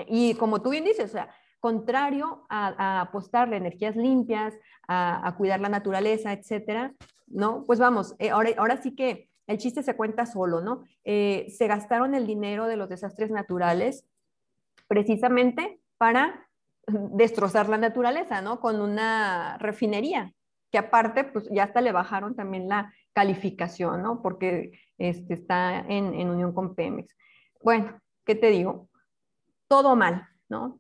Y 0.08 0.34
como 0.34 0.60
tú 0.60 0.68
bien 0.68 0.84
dices, 0.84 1.06
o 1.06 1.12
sea, 1.12 1.34
contrario 1.60 2.46
a, 2.48 3.00
apostarle 3.00 3.56
energías 3.56 3.96
limpias, 3.96 4.54
a, 4.86 5.26
a, 5.26 5.36
cuidar 5.36 5.60
la 5.60 5.68
naturaleza, 5.68 6.32
etcétera, 6.32 6.94
¿no? 7.26 7.64
Pues 7.66 7.78
vamos, 7.78 8.14
eh, 8.18 8.30
ahora, 8.30 8.50
ahora 8.56 8.76
sí 8.82 8.94
que 8.94 9.28
el 9.46 9.58
chiste 9.58 9.82
se 9.82 9.96
cuenta 9.96 10.26
solo, 10.26 10.60
¿no? 10.60 10.84
Eh, 11.04 11.46
se 11.56 11.66
gastaron 11.66 12.14
el 12.14 12.26
dinero 12.26 12.66
de 12.66 12.76
los 12.76 12.88
desastres 12.88 13.30
naturales 13.30 14.04
precisamente 14.88 15.80
para 15.98 16.48
destrozar 16.86 17.68
la 17.68 17.78
naturaleza, 17.78 18.40
¿no? 18.42 18.60
Con 18.60 18.80
una 18.80 19.56
refinería, 19.58 20.32
que 20.70 20.78
aparte, 20.78 21.24
pues 21.24 21.48
ya 21.50 21.64
hasta 21.64 21.80
le 21.80 21.92
bajaron 21.92 22.34
también 22.34 22.68
la 22.68 22.92
calificación, 23.12 24.02
¿no? 24.02 24.20
Porque 24.20 24.72
este, 24.98 25.34
está 25.34 25.78
en 25.80 26.28
unión 26.28 26.52
con 26.52 26.74
Pemex. 26.74 27.16
Bueno, 27.62 28.00
¿qué 28.24 28.34
te 28.34 28.50
digo? 28.50 28.88
Todo 29.68 29.96
mal, 29.96 30.28
¿no? 30.48 30.78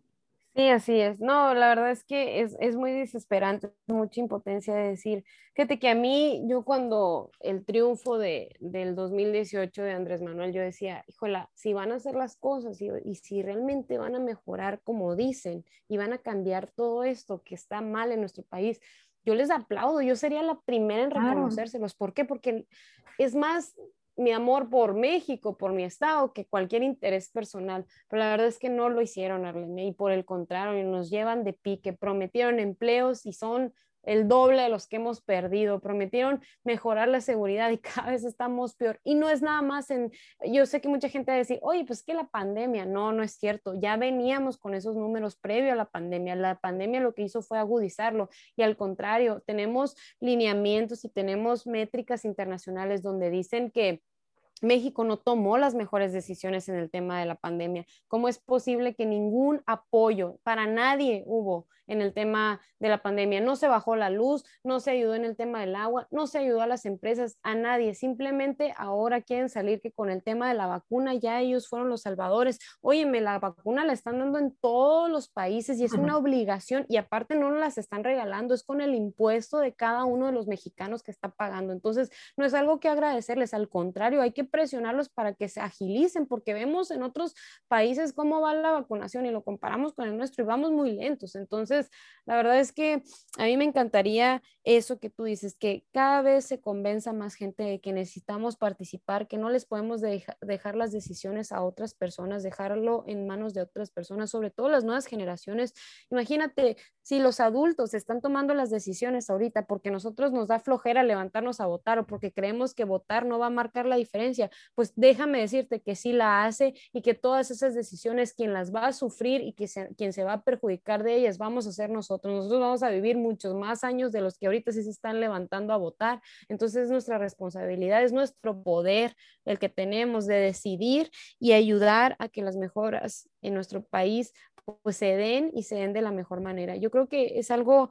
Sí, 0.56 0.70
así 0.70 0.98
es. 0.98 1.20
No, 1.20 1.52
la 1.52 1.68
verdad 1.68 1.90
es 1.90 2.02
que 2.02 2.40
es, 2.40 2.56
es, 2.60 2.76
muy 2.76 2.90
desesperante, 2.90 3.70
mucha 3.88 4.20
impotencia 4.20 4.74
de 4.74 4.88
decir, 4.88 5.22
fíjate 5.54 5.78
que 5.78 5.90
a 5.90 5.94
mí, 5.94 6.42
yo 6.46 6.64
cuando 6.64 7.30
el 7.40 7.62
triunfo 7.62 8.16
de, 8.16 8.56
del 8.58 8.94
2018 8.94 9.82
de 9.82 9.92
Andrés 9.92 10.22
Manuel, 10.22 10.54
yo 10.54 10.62
decía, 10.62 11.04
híjola, 11.08 11.50
si 11.52 11.74
van 11.74 11.92
a 11.92 11.96
hacer 11.96 12.14
las 12.14 12.36
cosas 12.36 12.80
y, 12.80 12.88
y, 13.04 13.16
si 13.16 13.42
realmente 13.42 13.98
van 13.98 14.14
a 14.14 14.18
mejorar 14.18 14.80
como 14.82 15.14
dicen 15.14 15.62
y 15.88 15.98
van 15.98 16.14
a 16.14 16.18
cambiar 16.18 16.70
todo 16.70 17.04
esto 17.04 17.42
que 17.44 17.54
está 17.54 17.82
mal 17.82 18.10
en 18.10 18.20
nuestro 18.20 18.42
país, 18.42 18.80
yo 19.26 19.34
les 19.34 19.50
aplaudo, 19.50 20.00
yo 20.00 20.16
sería 20.16 20.42
la 20.42 20.58
primera 20.60 21.02
en 21.02 21.10
reconocérselos. 21.10 21.94
¿Por 21.94 22.14
qué? 22.14 22.24
Porque 22.24 22.66
es 23.18 23.34
más, 23.34 23.74
mi 24.16 24.32
amor 24.32 24.70
por 24.70 24.94
México, 24.94 25.56
por 25.56 25.72
mi 25.72 25.84
estado, 25.84 26.32
que 26.32 26.46
cualquier 26.46 26.82
interés 26.82 27.30
personal. 27.30 27.84
Pero 28.08 28.20
la 28.20 28.30
verdad 28.30 28.46
es 28.46 28.58
que 28.58 28.70
no 28.70 28.88
lo 28.88 29.02
hicieron, 29.02 29.44
Arlene, 29.44 29.86
y 29.86 29.92
por 29.92 30.12
el 30.12 30.24
contrario, 30.24 30.84
nos 30.84 31.10
llevan 31.10 31.44
de 31.44 31.52
pique, 31.52 31.92
prometieron 31.92 32.58
empleos 32.58 33.26
y 33.26 33.32
son 33.32 33.74
el 34.06 34.28
doble 34.28 34.62
de 34.62 34.68
los 34.70 34.86
que 34.86 34.96
hemos 34.96 35.20
perdido, 35.20 35.80
prometieron 35.80 36.40
mejorar 36.64 37.08
la 37.08 37.20
seguridad 37.20 37.70
y 37.70 37.78
cada 37.78 38.12
vez 38.12 38.24
estamos 38.24 38.74
peor. 38.74 39.00
Y 39.04 39.14
no 39.14 39.28
es 39.28 39.42
nada 39.42 39.60
más 39.60 39.90
en, 39.90 40.10
yo 40.46 40.64
sé 40.64 40.80
que 40.80 40.88
mucha 40.88 41.08
gente 41.08 41.30
va 41.30 41.34
a 41.34 41.38
decir, 41.38 41.58
oye, 41.62 41.84
pues 41.84 42.02
que 42.02 42.14
la 42.14 42.28
pandemia, 42.28 42.86
no, 42.86 43.12
no 43.12 43.22
es 43.22 43.32
cierto, 43.32 43.74
ya 43.78 43.96
veníamos 43.96 44.56
con 44.56 44.74
esos 44.74 44.96
números 44.96 45.36
previo 45.36 45.72
a 45.72 45.76
la 45.76 45.86
pandemia, 45.90 46.34
la 46.36 46.58
pandemia 46.58 47.00
lo 47.00 47.14
que 47.14 47.22
hizo 47.22 47.42
fue 47.42 47.58
agudizarlo. 47.58 48.30
Y 48.56 48.62
al 48.62 48.76
contrario, 48.76 49.42
tenemos 49.46 49.96
lineamientos 50.20 51.04
y 51.04 51.08
tenemos 51.08 51.66
métricas 51.66 52.24
internacionales 52.24 53.02
donde 53.02 53.30
dicen 53.30 53.70
que 53.70 54.02
México 54.62 55.04
no 55.04 55.18
tomó 55.18 55.58
las 55.58 55.74
mejores 55.74 56.12
decisiones 56.12 56.68
en 56.68 56.76
el 56.76 56.90
tema 56.90 57.20
de 57.20 57.26
la 57.26 57.34
pandemia. 57.34 57.86
¿Cómo 58.08 58.28
es 58.28 58.38
posible 58.38 58.94
que 58.94 59.04
ningún 59.04 59.62
apoyo 59.66 60.38
para 60.42 60.66
nadie 60.66 61.22
hubo 61.26 61.66
en 61.86 62.00
el 62.00 62.14
tema 62.14 62.60
de 62.78 62.88
la 62.88 63.02
pandemia? 63.02 63.40
No 63.40 63.56
se 63.56 63.68
bajó 63.68 63.96
la 63.96 64.08
luz, 64.08 64.44
no 64.64 64.80
se 64.80 64.92
ayudó 64.92 65.14
en 65.14 65.24
el 65.24 65.36
tema 65.36 65.60
del 65.60 65.76
agua, 65.76 66.08
no 66.10 66.26
se 66.26 66.38
ayudó 66.38 66.62
a 66.62 66.66
las 66.66 66.86
empresas, 66.86 67.38
a 67.42 67.54
nadie. 67.54 67.94
Simplemente 67.94 68.72
ahora 68.78 69.20
quieren 69.20 69.50
salir 69.50 69.80
que 69.80 69.92
con 69.92 70.10
el 70.10 70.22
tema 70.22 70.48
de 70.48 70.54
la 70.54 70.66
vacuna 70.66 71.14
ya 71.14 71.40
ellos 71.40 71.68
fueron 71.68 71.90
los 71.90 72.02
salvadores. 72.02 72.58
Óyeme, 72.80 73.20
la 73.20 73.38
vacuna 73.38 73.84
la 73.84 73.92
están 73.92 74.18
dando 74.18 74.38
en 74.38 74.56
todos 74.56 75.10
los 75.10 75.28
países 75.28 75.78
y 75.78 75.84
es 75.84 75.92
una 75.92 76.16
obligación 76.16 76.86
y 76.88 76.96
aparte 76.96 77.36
no 77.36 77.50
las 77.50 77.76
están 77.76 78.04
regalando, 78.04 78.54
es 78.54 78.62
con 78.62 78.80
el 78.80 78.94
impuesto 78.94 79.58
de 79.58 79.74
cada 79.74 80.04
uno 80.06 80.26
de 80.26 80.32
los 80.32 80.46
mexicanos 80.46 81.02
que 81.02 81.10
está 81.10 81.28
pagando. 81.28 81.74
Entonces, 81.74 82.10
no 82.38 82.46
es 82.46 82.54
algo 82.54 82.80
que 82.80 82.88
agradecerles, 82.88 83.52
al 83.52 83.68
contrario, 83.68 84.22
hay 84.22 84.32
que 84.32 84.45
presionarlos 84.46 85.08
para 85.08 85.34
que 85.34 85.48
se 85.48 85.60
agilicen, 85.60 86.26
porque 86.26 86.54
vemos 86.54 86.90
en 86.90 87.02
otros 87.02 87.34
países 87.68 88.12
cómo 88.12 88.40
va 88.40 88.54
la 88.54 88.72
vacunación 88.72 89.26
y 89.26 89.30
lo 89.30 89.42
comparamos 89.42 89.94
con 89.94 90.06
el 90.06 90.16
nuestro 90.16 90.44
y 90.44 90.46
vamos 90.46 90.72
muy 90.72 90.92
lentos. 90.92 91.34
Entonces, 91.34 91.90
la 92.24 92.36
verdad 92.36 92.58
es 92.58 92.72
que 92.72 93.02
a 93.38 93.44
mí 93.44 93.56
me 93.56 93.64
encantaría 93.64 94.42
eso 94.64 94.98
que 94.98 95.10
tú 95.10 95.24
dices, 95.24 95.56
que 95.56 95.84
cada 95.92 96.22
vez 96.22 96.44
se 96.44 96.60
convenza 96.60 97.12
más 97.12 97.34
gente 97.34 97.62
de 97.62 97.80
que 97.80 97.92
necesitamos 97.92 98.56
participar, 98.56 99.28
que 99.28 99.38
no 99.38 99.50
les 99.50 99.64
podemos 99.64 100.00
dejar 100.00 100.76
las 100.76 100.92
decisiones 100.92 101.52
a 101.52 101.62
otras 101.62 101.94
personas, 101.94 102.42
dejarlo 102.42 103.04
en 103.06 103.26
manos 103.26 103.54
de 103.54 103.62
otras 103.62 103.90
personas, 103.90 104.30
sobre 104.30 104.50
todo 104.50 104.68
las 104.68 104.84
nuevas 104.84 105.06
generaciones. 105.06 105.74
Imagínate 106.10 106.76
si 107.02 107.20
los 107.20 107.40
adultos 107.40 107.94
están 107.94 108.20
tomando 108.20 108.54
las 108.54 108.70
decisiones 108.70 109.30
ahorita 109.30 109.66
porque 109.66 109.90
nosotros 109.90 110.32
nos 110.32 110.48
da 110.48 110.58
flojera 110.58 111.04
levantarnos 111.04 111.60
a 111.60 111.66
votar 111.66 111.98
o 111.98 112.06
porque 112.06 112.32
creemos 112.32 112.74
que 112.74 112.84
votar 112.84 113.24
no 113.24 113.38
va 113.38 113.46
a 113.46 113.50
marcar 113.50 113.86
la 113.86 113.96
diferencia 113.96 114.35
pues 114.74 114.92
déjame 114.96 115.40
decirte 115.40 115.80
que 115.80 115.94
sí 115.94 116.12
la 116.12 116.44
hace 116.44 116.74
y 116.92 117.02
que 117.02 117.14
todas 117.14 117.50
esas 117.50 117.74
decisiones, 117.74 118.34
quien 118.34 118.52
las 118.52 118.74
va 118.74 118.86
a 118.86 118.92
sufrir 118.92 119.40
y 119.42 119.52
que 119.52 119.66
quien 119.96 120.12
se 120.12 120.24
va 120.24 120.34
a 120.34 120.42
perjudicar 120.42 121.02
de 121.02 121.16
ellas, 121.16 121.38
vamos 121.38 121.66
a 121.66 121.72
ser 121.72 121.90
nosotros. 121.90 122.34
Nosotros 122.34 122.60
vamos 122.60 122.82
a 122.82 122.90
vivir 122.90 123.16
muchos 123.16 123.54
más 123.54 123.84
años 123.84 124.12
de 124.12 124.20
los 124.20 124.38
que 124.38 124.46
ahorita 124.46 124.72
sí 124.72 124.82
se 124.82 124.90
están 124.90 125.20
levantando 125.20 125.72
a 125.72 125.76
votar. 125.76 126.20
Entonces 126.48 126.84
es 126.84 126.90
nuestra 126.90 127.18
responsabilidad, 127.18 128.02
es 128.02 128.12
nuestro 128.12 128.62
poder 128.62 129.14
el 129.44 129.58
que 129.58 129.68
tenemos 129.68 130.26
de 130.26 130.36
decidir 130.36 131.10
y 131.38 131.52
ayudar 131.52 132.16
a 132.18 132.28
que 132.28 132.42
las 132.42 132.56
mejoras 132.56 133.28
en 133.42 133.54
nuestro 133.54 133.84
país 133.84 134.32
pues 134.82 134.96
se 134.96 135.16
den 135.16 135.52
y 135.54 135.62
se 135.62 135.76
den 135.76 135.92
de 135.92 136.02
la 136.02 136.10
mejor 136.10 136.40
manera. 136.40 136.76
Yo 136.76 136.90
creo 136.90 137.08
que 137.08 137.38
es 137.38 137.50
algo 137.50 137.90